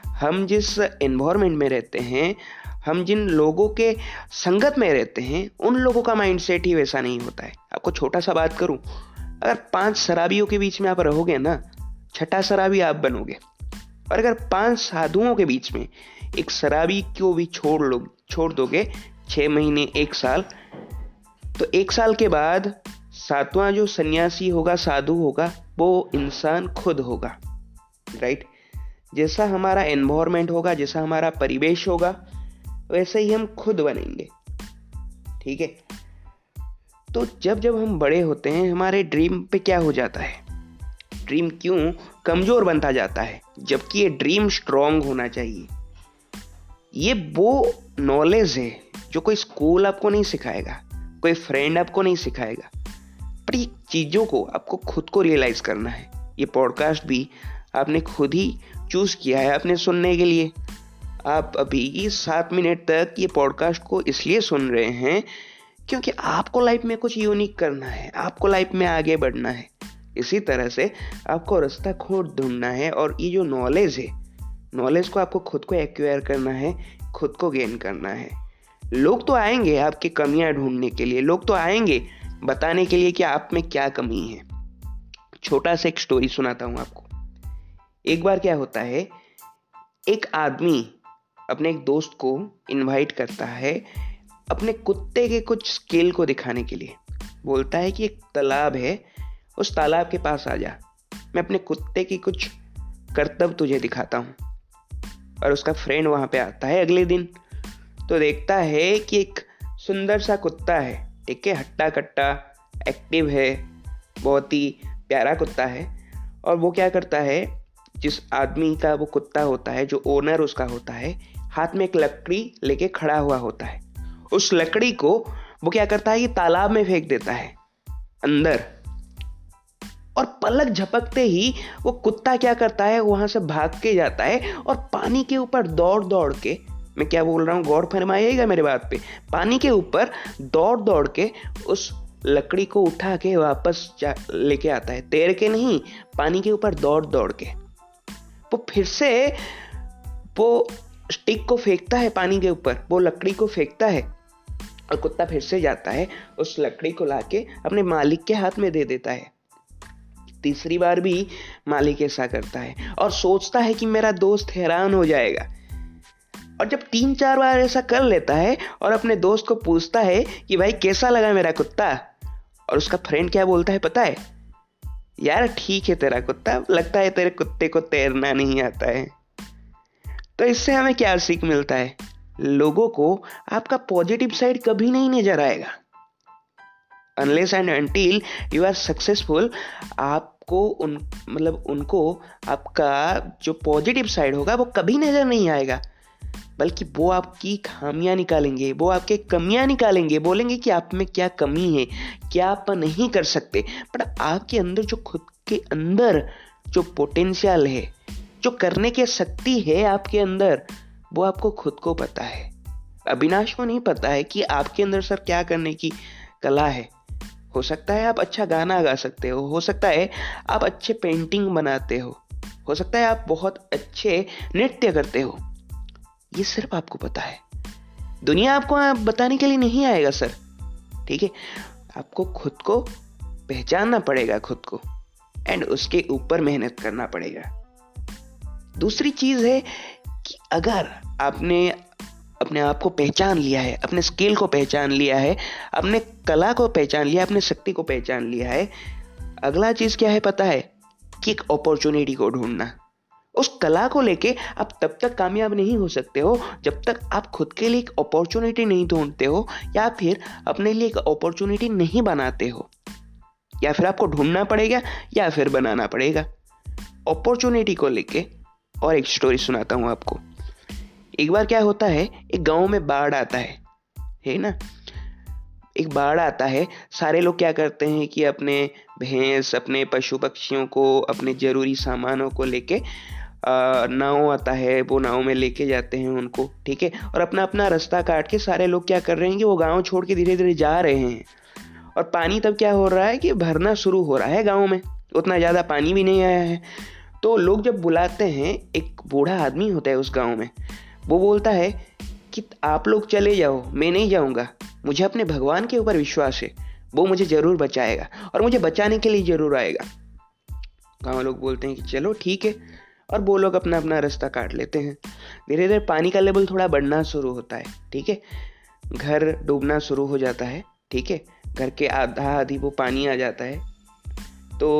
हम 0.06 0.46
जिस 0.46 0.78
एनवायरनमेंट 0.78 1.58
में 1.58 1.68
रहते 1.68 1.98
हैं, 1.98 2.34
हम 2.86 3.04
जिन 3.04 3.28
लोगों 3.28 3.68
के 3.68 3.96
संगत 4.32 4.74
में 4.78 4.92
रहते 4.92 5.22
हैं, 5.22 5.50
उन 5.60 5.76
लोगों 5.76 6.02
का 6.02 6.14
माइंडसेट 6.14 6.66
ही 6.66 6.74
वैसा 6.74 7.00
नहीं 7.00 7.20
होता 7.20 7.44
है। 7.44 7.52
आपको 7.72 7.90
छोटा 7.90 8.20
सा 8.20 8.32
बात 8.32 8.52
करूँ, 8.52 8.78
अगर 9.42 9.54
पाँच 9.54 9.96
शराबियों 9.96 10.46
के 10.46 10.58
बीच 10.58 10.80
में 10.80 10.90
आप 10.90 11.00
रहोगे 11.00 11.38
ना, 11.38 11.62
छठा 12.14 12.40
शराबी 12.40 12.80
आप 12.80 12.96
बनोगे। 12.96 13.38
और 14.12 14.18
अगर 14.18 14.34
पाँच 14.48 14.78
साधुओं 14.78 15.34
के 15.34 15.44
बीच 15.44 15.72
में 15.72 15.88
एक 16.38 16.50
शराबी 16.50 17.02
को 17.02 17.32
भी 17.34 17.46
छोड़ 17.46 17.82
लो, 17.82 18.16
छोड़ 18.30 18.52
दोगे 18.52 18.92
छः 19.28 19.48
महीने, 19.48 19.82
एक 19.96 20.14
साल 20.14 20.44
तो 21.58 21.66
एक 21.74 21.92
साल 21.92 22.14
के 22.14 22.28
बाद 22.28 22.74
सातवां 23.10 23.74
जो 23.74 23.86
सन्यासी 23.86 24.48
होगा, 24.48 24.76
साधु 24.76 25.14
होगा, 25.14 25.52
वो 25.78 26.10
इंसान 26.14 26.68
खुद 26.68 27.00
होगा 27.00 27.38
राइट 28.20 28.44
जैसा 29.14 29.44
हमारा 29.44 29.82
एनवायरमेंट 29.82 30.50
होगा, 30.50 30.74
जैसा 30.74 31.00
हमारा 31.00 31.30
परिवेश 31.30 31.88
होगा, 31.88 32.16
वैसे 32.90 33.20
ही 33.20 33.32
हम 33.32 33.46
खुद 33.46 33.80
बनेंगे, 33.80 34.28
ठीक 35.42 35.60
है? 35.60 35.66
तो 37.14 37.26
जब 37.42 37.60
जब 37.60 37.76
हम 37.76 37.98
बड़े 37.98 38.20
होते 38.20 38.50
हैं, 38.50 38.72
हमारे 38.72 39.02
ड्रीम 39.02 39.42
पे 39.42 39.58
क्या 39.58 39.78
हो 39.78 39.92
जाता 39.92 40.20
है? 40.20 40.34
ड्रीम 41.24 41.48
क्यों? 41.50 41.92
कमज़ोर 42.26 42.64
बनता 42.64 42.90
जाता 42.92 43.22
है, 43.22 43.40
जबकि 43.60 43.98
ये 43.98 44.08
ड्रीम 44.08 44.48
स्ट्रांग 44.48 45.02
होना 45.02 45.28
चाहिए। 45.28 45.66
ये 46.94 47.12
वो 47.36 47.72
नॉलेज 48.00 48.56
है, 48.58 48.80
जो 49.12 49.20
कोई 49.20 49.36
स्कूल 49.36 49.86
आपको 49.86 50.08
नहीं 50.08 50.22
सिखाएगा, 50.22 50.80
कोई 51.22 51.32
फ्रेंड 51.34 51.78
आपको 51.78 52.02
नहीं 52.02 52.16
सिखाएगा, 52.16 52.70
पर 53.46 53.56
ये 53.56 53.68
चीज़ों 53.90 54.24
को 54.26 54.42
आपको 54.44 54.76
खुद 54.76 55.10
को 55.10 55.22
रियलाइज़ 55.22 55.62
करना 55.62 55.90
है। 55.90 56.10
ये 56.38 56.46
पॉडकास्ट 56.46 57.06
भी 57.06 57.28
आपने 57.74 58.00
खुद 58.00 58.34
ही 58.34 58.58
चूज़ 58.90 59.16
किया 59.16 59.38
है 59.38 59.54
अपने 59.54 59.76
सुनने 59.76 60.16
के 60.16 60.24
लिए। 60.24 60.50
आप 61.26 61.52
अभी 61.56 62.08
सात 62.10 62.52
मिनट 62.52 62.80
तक 62.80 63.14
ये 63.18 63.26
पॉडकास्ट 63.26 63.82
को 63.82 64.00
इसलिए 64.00 64.40
सुन 64.40 64.68
रहे 64.70 64.90
हैं, 64.92 65.22
क्योंकि 65.88 66.10
आपको 66.10 66.60
लाइफ 66.60 66.84
में 66.84 66.96
कुछ 66.98 67.18
यूनिक 67.18 67.58
करना 67.58 67.86
है, 67.86 68.10
आपको 68.10 68.48
लाइफ 68.48 68.70
में 68.74 68.86
आगे 68.86 69.16
बढ़ना 69.16 69.48
है। 69.48 69.68
इसी 70.16 70.40
तरह 70.40 70.68
से 70.68 70.92
आपको 71.30 71.60
रास्ता 71.60 71.92
खोद 71.92 72.36
ढूंढना 72.40 72.68
है 72.68 72.90
और 72.90 73.16
ये 73.20 73.30
जो 73.30 73.44
नॉलेज 73.44 73.98
है 73.98 74.24
नॉलेज 74.74 75.08
को 75.08 75.20
आपको 75.20 75.38
खुद 75.38 75.64
को 75.64 75.74
एक्वायर 75.74 76.20
करना 76.20 76.50
है, 76.50 76.98
खुद 77.14 77.30
को 77.30 77.50
गेन 77.50 77.76
करना 77.78 78.08
है। 78.08 78.30
लोग 78.92 79.26
तो 79.26 79.32
आएँगे 79.32 79.76
आपकी 79.78 80.08
कमियाँ 80.08 80.52
ढूँढने 80.52 80.90
के 80.90 81.04
लिए, 81.04 81.20
लोग 81.20 81.46
तो 81.46 81.52
आएँगे 81.52 82.06
बताने 82.44 82.86
के 82.86 82.96
लिए 82.96 83.12
कि 83.12 83.22
आप 83.22 83.48
में 83.52 83.62
क्या 83.62 83.88
कमी 83.88 84.28
है। 84.28 84.48
छोटा 85.42 85.76
सा 85.76 85.88
एक 85.88 85.98
स्टोरी 85.98 86.28
सुनाता 86.28 86.64
हूँ 86.64 86.78
आपको। 86.78 87.04
एक 88.06 88.22
बार 88.22 88.38
क्या 88.38 88.54
होता 88.54 88.80
है, 88.80 89.08
एक 90.08 90.26
आदमी 90.34 90.94
अपने 91.50 91.70
एक 91.70 91.84
दोस्त 91.84 92.12
को 92.18 92.62
इनवाइट 92.70 93.12
करता 93.12 93.46
है 93.46 93.84
अपने 94.50 94.72
कुत्ते 94.72 95.28
के 95.28 95.40
कुछ 95.40 95.74
स्किल 95.74 96.12
को 96.12 96.26
दिखाने 96.26 96.62
के 96.62 96.76
लिए। 96.76 96.94
बोलता 97.44 97.78
है 97.78 97.92
कि 97.92 98.04
एक 98.04 98.20
तालाब 98.34 98.76
है 98.76 99.13
उस 99.58 99.76
तालाब 99.76 100.08
के 100.08 100.18
पास 100.18 100.48
आ 100.48 100.56
जा। 100.56 100.76
मैं 101.36 101.42
अपने 101.42 101.58
कुत्ते 101.58 102.04
की 102.04 102.16
कुछ 102.16 102.50
कर्तव्य 103.16 103.54
तुझे 103.54 103.78
दिखाता 103.78 104.18
हूँ। 104.18 104.34
और 105.44 105.52
उसका 105.52 105.72
फ्रेंड 105.72 106.08
वहाँ 106.08 106.26
पे 106.26 106.38
आता 106.38 106.66
है 106.66 106.84
अगले 106.84 107.04
दिन। 107.04 107.28
तो 108.08 108.18
देखता 108.18 108.56
है 108.56 108.98
कि 108.98 109.20
एक 109.20 109.40
सुंदर 109.68 110.20
सा 110.20 110.36
कुत्ता 110.36 110.74
है, 110.74 111.12
ठीक 111.26 111.46
है? 111.46 111.54
हट्टा 111.54 111.88
कट्टा 111.88 112.30
एक्टिव 112.88 113.28
है, 113.28 113.70
बहुत 114.22 114.52
ही 114.52 114.80
प्यारा 114.86 115.34
कुत्ता 115.34 115.66
है। 115.66 116.10
और 116.44 116.56
वो 116.56 116.70
क्या 116.70 116.88
करता 116.88 117.18
है, 117.18 117.64
जिस 117.96 118.20
आदमी 118.32 118.76
का 118.76 118.94
वो 118.94 119.04
कुत्ता 119.04 119.42
होता 119.42 119.72
है, 119.72 119.86
जो 119.86 120.02
ओनर 120.06 120.40
उसका 120.40 120.64
होता 120.64 120.92
है, 120.92 121.18
हाथ 121.36 121.68
में 121.74 121.84
एक 121.84 121.96
लकड़ी 121.96 122.54
लेके 122.64 122.88
खड़ा 122.88 123.18
हुआ 123.18 123.36
होता 123.36 123.66
है। 123.66 123.80
उस 124.32 124.50
लकड़ी 124.52 124.92
को 124.92 125.32
वो 125.64 125.70
क्या 125.70 125.86
करता 125.86 126.10
है 126.10 126.20
कि 126.20 126.28
तालाब 126.28 126.70
में 126.70 126.84
फेंक 126.84 127.08
देता 127.08 127.32
है, 127.32 127.54
अंदर। 128.24 128.83
और 130.16 130.24
पलक 130.42 130.68
झपकते 130.68 131.22
ही 131.22 131.54
वो 131.82 131.92
कुत्ता 131.94 132.36
क्या 132.36 132.54
करता 132.54 132.84
है, 132.84 133.00
वहाँ 133.00 133.26
से 133.26 133.40
भाग 133.40 133.80
के 133.82 133.94
जाता 133.94 134.24
है 134.24 134.54
और 134.56 134.76
पानी 134.92 135.24
के 135.24 135.36
ऊपर 135.36 135.66
दौड़ 135.66 136.04
दौड़ 136.04 136.32
के, 136.36 136.58
मैं 136.98 137.08
क्या 137.08 137.24
बोल 137.24 137.46
रहा 137.46 137.56
हूँ, 137.56 137.64
गौर 137.64 137.88
फरमाइएगा 137.92 138.46
मेरे 138.46 138.62
बात 138.62 138.88
पे, 138.90 138.98
पानी 139.32 139.58
के 139.58 139.70
ऊपर 139.70 140.10
दौड़ 140.40 140.80
दौड़ 140.80 141.06
के 141.08 141.30
उस 141.66 141.90
लकड़ी 142.26 142.64
को 142.64 142.82
उठा 142.82 143.16
के 143.16 143.34
वापस 143.36 143.88
लेके 144.32 144.68
आता 144.68 144.92
है, 144.92 145.00
तैर 145.00 145.32
के 145.32 145.48
नहीं, 145.48 145.80
पानी 146.18 146.40
के 146.40 146.50
ऊपर 146.50 146.74
दौड़ 146.74 147.04
दौड़ 147.06 147.32
के। 147.32 147.46
वो 148.52 148.64
फिर 148.70 148.84
से 148.84 149.26
वो 150.38 150.66
स्टिक 151.12 151.44
को 151.48 151.56
फेंकता 151.56 151.98
है 151.98 152.08
पानी 152.10 152.40
के 152.40 152.50
ऊपर, 152.50 152.78
वो 152.90 152.98
लकड़ी 152.98 153.32
को 153.32 153.46
फेंकता 153.46 153.86
है 153.86 154.02
और 154.90 154.96
कुत्ता 154.96 155.24
फिर 155.24 155.40
से 155.40 155.60
जाता 155.60 155.90
है, 155.90 156.08
उस 156.38 156.56
लकड़ी 156.58 156.90
को 156.92 157.04
लाके 157.04 157.46
अपने 157.66 157.82
मालिक 157.82 158.24
के 158.24 158.34
हाथ 158.34 158.58
में 158.58 158.70
दे 158.72 158.84
देता 158.84 159.12
है। 159.12 159.32
तीसरी 160.44 160.78
बार 160.78 161.00
भी 161.00 161.26
मालिक 161.68 162.02
ऐसा 162.02 162.26
करता 162.26 162.60
है 162.60 162.74
और 162.98 163.10
सोचता 163.10 163.60
है 163.60 163.74
कि 163.74 163.86
मेरा 163.86 164.12
दोस्त 164.12 164.50
हैरान 164.50 164.94
हो 164.94 165.04
जाएगा। 165.06 165.48
और 166.60 166.68
जब 166.68 166.82
तीन 166.82 167.14
चार 167.14 167.38
बार 167.38 167.60
ऐसा 167.60 167.80
कर 167.80 168.02
लेता 168.02 168.34
है 168.34 168.56
और 168.82 168.92
अपने 168.92 169.16
दोस्त 169.16 169.46
को 169.46 169.54
पूछता 169.54 170.00
है 170.00 170.24
कि 170.48 170.56
भाई 170.56 170.72
कैसा 170.72 171.08
लगा 171.08 171.32
मेरा 171.32 171.50
कुत्ता? 171.50 171.98
और 172.70 172.78
उसका 172.78 172.96
फ्रेंड 172.96 173.30
क्या 173.30 173.44
बोलता 173.44 173.72
है 173.72 173.78
पता 173.78 174.02
है? 174.02 174.16
यार 175.22 175.46
ठीक 175.46 175.88
है 175.88 175.94
तेरा 175.94 176.20
कुत्ता, 176.20 176.62
लगता 176.70 177.00
है 177.00 177.10
तेरे 177.10 177.30
कुत्ते 177.30 177.68
को 177.68 177.80
तैरना 177.80 178.32
नहीं 178.32 178.62
आता 178.62 178.86
है। 178.86 179.08
तो 180.38 180.44
इससे 180.44 180.72
हमें 180.72 180.94
क्या 180.94 181.16
सीख 181.16 181.44
मिलता 181.44 181.74
है? 181.74 181.96
लोगों 182.40 182.88
को 182.88 183.22
आपका 183.52 183.76
पॉजिटिव 183.76 184.28
साइड 184.28 184.62
कभी 184.62 184.90
नहीं 184.90 185.10
नज़र 185.10 185.40
आएगा। 185.40 185.68
Unless 187.18 187.54
and 187.54 187.70
until 187.70 188.22
you 188.54 188.64
are 188.64 188.74
successful 188.74 189.50
आपको 190.44 190.66
उन 190.84 190.98
मतलब 191.28 191.64
उनको 191.66 192.20
आपका 192.48 193.36
जो 193.42 193.52
पॉजिटिव 193.52 194.06
साइड 194.06 194.34
होगा, 194.34 194.54
वो 194.54 194.64
कभी 194.64 194.98
नज़र 194.98 195.24
नहीं 195.24 195.48
आएगा। 195.48 195.80
बल्कि 196.58 196.84
वो 196.96 197.10
आपकी 197.10 197.56
खामियाँ 197.56 198.16
निकालेंगे, 198.16 198.72
वो 198.72 198.88
आपके 198.88 199.16
कमियाँ 199.16 199.66
निकालेंगे, 199.66 200.18
बोलेंगे 200.18 200.56
कि 200.56 200.70
आप 200.70 200.90
में 200.94 201.06
क्या 201.06 201.28
कमी 201.28 201.74
है, 201.74 201.84
क्या 202.32 202.48
आप 202.48 202.70
नहीं 202.70 203.08
कर 203.08 203.24
सकते। 203.24 203.64
बट 203.94 204.20
आपके 204.20 204.58
अंदर 204.58 204.82
जो 204.82 204.96
खुद 204.96 205.20
के 205.46 205.56
अंदर 205.72 206.28
जो 206.68 206.82
पोटेंशियल 206.82 207.66
है, 207.66 207.92
जो 208.42 208.50
करने 208.50 208.90
की 208.90 209.06
शक्ति 209.06 209.60
है 209.60 209.84
आपके 209.84 210.18
अंदर, 210.18 210.62
वो 211.14 211.22
आपको 211.22 211.50
खुद 211.50 211.72
को 211.72 211.94
पता 211.94 212.22
है। 212.22 212.52
अविनाश 213.08 213.54
को 213.54 213.64
नहीं 213.64 213.80
पता 213.80 214.08
है 214.08 214.22
कि 214.24 214.42
आपके 214.42 214.82
अंदर 214.82 215.00
सर 215.00 215.16
क्या 215.16 215.42
करने 215.42 215.74
की 215.74 215.92
कला 216.42 216.66
है। 216.66 216.88
हो 217.56 217.62
सकता 217.62 217.94
है 217.94 218.06
आप 218.06 218.20
अच्छा 218.20 218.44
गाना 218.44 218.82
गा 218.82 218.94
सकते 218.94 219.28
हो 219.28 219.46
हो 219.46 219.60
सकता 219.60 219.88
है 219.88 220.10
आप 220.50 220.64
अच्छे 220.64 220.92
पेंटिंग 220.92 221.48
बनाते 221.48 221.98
हो 221.98 222.20
हो 222.68 222.74
सकता 222.74 222.98
है 222.98 223.06
आप 223.06 223.24
बहुत 223.28 223.68
अच्छे 223.72 224.26
नृत्य 224.54 224.92
करते 224.92 225.20
हो। 225.20 225.38
ये 226.38 226.44
सिर्फ़ 226.44 226.76
आपको 226.76 226.98
पता 226.98 227.20
है। 227.20 227.38
दुनिया 228.24 228.56
आपको 228.56 228.94
बताने 228.94 229.36
के 229.36 229.46
लिए 229.46 229.56
नहीं 229.56 229.84
आएगा, 229.84 230.10
सर। 230.10 230.32
ठीक 231.08 231.22
है? 231.22 231.30
आपको 231.98 232.24
खुद 232.24 232.52
को 232.52 232.80
पहचानना 233.24 233.98
पड़ेगा, 233.98 234.38
खुद 234.38 234.62
को। 234.68 234.80
एंड 235.46 235.64
उसके 235.64 236.04
ऊपर 236.10 236.40
मेहनत 236.40 236.80
करना 236.80 237.06
पड़ेगा। 237.06 237.64
दूसरी 238.78 239.10
चीज़ 239.10 239.46
है 239.46 239.62
कि 240.08 240.38
अगर 240.52 241.00
आपने 241.20 241.76
अपने 242.44 242.60
आप 242.60 242.82
को 242.82 242.88
पहचान 242.88 243.38
लिया 243.38 243.60
है, 243.60 243.80
अपने 243.84 244.02
स्किल 244.02 244.36
को 244.36 244.46
पहचान 244.46 244.92
लिया 244.92 245.16
है, 245.16 245.36
अपने 245.74 245.98
कला 245.98 246.52
को 246.52 246.68
पहचान 246.68 247.06
लिया 247.06 247.24
अपने 247.24 247.40
शक्ति 247.40 247.72
को 247.72 247.82
पहचान 247.82 248.30
लिया 248.30 248.50
है। 248.50 248.70
अगला 249.44 249.72
चीज़ 249.72 249.96
क्या 249.96 250.10
है 250.10 250.20
पता 250.20 250.44
है? 250.44 250.74
कि 251.24 251.30
एक 251.30 251.40
अपॉर्चुनिटी 251.50 252.14
को 252.14 252.30
ढूंढना। 252.30 252.76
उस 253.34 253.58
कला 253.62 253.88
को 253.88 254.00
लेके 254.00 254.36
आप 254.58 254.78
तब 254.82 254.98
तक 255.02 255.14
कामयाब 255.14 255.54
नहीं 255.54 255.76
हो 255.76 255.88
सकते 255.88 256.20
हो, 256.20 256.40
जब 256.62 256.82
तक 256.86 257.00
आप 257.12 257.26
खुद 257.26 257.52
के 257.52 257.68
लिए 257.68 257.80
एक 257.80 257.90
अपॉर्चुनिटी 257.98 258.64
नहीं 258.64 258.86
ढूंढते 258.86 259.24
हो, 259.24 259.48
या 259.76 259.88
फिर 259.88 260.20
अपने 260.48 260.72
लिए 260.72 260.86
एक 260.86 260.96
अपॉर्चुनिटी 260.96 261.68
नहीं 261.68 262.02
बनाते 262.02 262.48
हो। 262.48 262.70
या 263.62 263.72
फिर 263.72 263.86
आपको 263.86 264.06
ढूंढना 264.06 264.44
पड़ेगा, 264.44 264.82
या 265.16 265.30
फिर 265.30 265.48
बनाना 265.48 265.86
पड़ेगा। 265.86 266.20
अपॉर्चुनिटी 267.08 267.74
को 267.74 267.88
लेके 267.88 268.26
और 268.82 268.96
एक 268.96 269.06
स्टोरी 269.06 269.38
सुनाता 269.38 269.76
हूँ 269.76 269.90
आपको। 269.90 270.20
एक 271.20 271.30
बार 271.32 271.46
क्या 271.46 271.60
होता 271.60 271.86
है, 271.86 272.08
एक 272.34 272.42
गाँव 272.42 272.66
में 272.68 272.86
बाढ़ 272.86 273.14
आता 273.14 273.38
है 273.38 273.62
है 274.26 274.36
ना? 274.38 274.52
एक 275.76 275.88
बाढ़ 275.88 276.20
आता 276.20 276.44
है, 276.44 276.66
सारे 276.90 277.20
लोग 277.20 277.38
क्या 277.38 277.50
करते 277.52 277.86
हैं 277.86 278.06
कि 278.08 278.24
अपने 278.24 278.70
भैंस, 279.00 279.54
अपने 279.54 279.84
पशु 279.84 280.18
पक्षियों 280.18 280.66
को, 280.66 281.00
अपने 281.00 281.34
ज़रूरी 281.34 281.74
सामानों 281.74 282.28
को 282.30 282.44
लेके 282.44 282.80
नाव 283.46 284.30
आता 284.32 284.52
है, 284.52 284.80
वो 284.82 284.98
नाव 284.98 285.22
में 285.22 285.34
लेके 285.34 285.66
जाते 285.66 285.96
हैं 285.96 286.08
उनको, 286.08 286.50
ठीक 286.66 286.82
है? 286.82 286.90
और 287.14 287.20
अपना 287.20 287.42
अपना 287.42 287.68
रास्ता 287.68 288.00
काट 288.02 288.28
के 288.28 288.38
सारे 288.38 288.66
लोग 288.66 288.86
क्या 288.86 289.00
कर 289.00 289.18
रहे 289.18 289.28
हैं 289.28 289.38
कि 289.38 289.44
वो 289.44 289.56
गाँव 289.56 289.82
छोड़ 289.82 290.04
के 290.06 290.14
धीरे 290.14 290.36
धीरे 290.36 290.54
जा 290.54 290.78
रहे 290.80 290.98
हैं। 290.98 291.24
और 291.96 292.02
पानी 292.14 292.40
तब 292.40 292.56
क्या 292.56 292.72
हो 292.72 292.88
रहा 292.88 293.06
है 293.06 293.18
कि 293.18 293.32
भरना 293.34 293.74
शुरू 293.74 294.02
हो 294.02 294.16
रहा 294.16 294.28
है 294.28 294.42
गाँव 294.44 294.66
में, 294.66 294.80
उतना 295.16 295.38
ज़्यादा 295.38 295.62
पानी 295.62 295.92
भी 295.92 296.04
नहीं 296.04 296.22
आया 296.22 296.40
है। 296.40 296.60
तो 297.22 297.36
लोग 297.36 297.62
जब 297.62 297.80
बुलाते 297.80 298.24
हैं, 298.24 298.54
एक 298.76 299.00
बूढ़ा 299.06 299.38
आदमी 299.44 299.68
होता 299.68 299.90
है 299.90 299.96
उस 299.96 300.12
गाँव 300.14 300.36
में 300.36 300.48
वो 301.06 301.18
बोलता 301.18 301.50
है 301.50 301.70
कि 302.32 302.42
आप 302.64 302.88
लोग 302.88 303.06
चले 303.06 303.34
जाओ, 303.36 303.62
मैं 303.64 303.90
नहीं 303.90 304.08
जाऊँगा। 304.10 304.48
मुझे 304.86 305.04
अपने 305.04 305.24
भगवान 305.24 305.66
के 305.66 305.78
ऊपर 305.78 305.96
विश्वास 305.96 306.40
है। 306.42 306.54
वो 306.94 307.04
मुझे 307.06 307.24
ज़रूर 307.24 307.56
बचाएगा 307.56 308.08
और 308.34 308.42
मुझे 308.42 308.58
बचाने 308.58 308.98
के 308.98 309.08
लिए 309.08 309.22
ज़रूर 309.22 309.56
आएगा। 309.56 309.84
गाँव 311.00 311.20
लोग 311.20 311.38
बोलते 311.40 311.66
हैं 311.66 311.76
कि 311.76 311.82
चलो 311.82 312.12
ठीक 312.12 312.44
है, 312.44 312.54
और 313.10 313.20
वो 313.20 313.36
लोग 313.36 313.54
अपना 313.54 313.76
अपना 313.76 313.98
रास्ता 313.98 314.28
काट 314.28 314.54
लेते 314.54 314.78
हैं। 314.78 314.94
धीरे 315.48 315.66
धीरे 315.68 315.78
पानी 315.86 316.10
का 316.10 316.20
लेवल 316.20 316.46
थोड़ा 316.46 316.68
बढ़ना 316.68 317.02
शुरू 317.02 317.32
होता 317.32 317.56
है, 317.56 317.64
ठीक 317.92 318.08
है? 318.08 318.20
घर 318.84 319.24
डूबना 319.42 319.78
शुरू 319.78 320.06
हो 320.06 320.18
जाता 320.18 320.44
है, 320.44 320.62
ठीक 320.90 321.10
है? 321.10 321.20
घर 321.48 321.70
के 321.70 321.86
आधा 321.86 322.30
आधी 322.30 322.58
वो 322.58 322.70
पानी 322.70 323.06
आ 323.06 323.14
जाता 323.14 323.44
है। 323.44 323.58
तो 324.60 324.70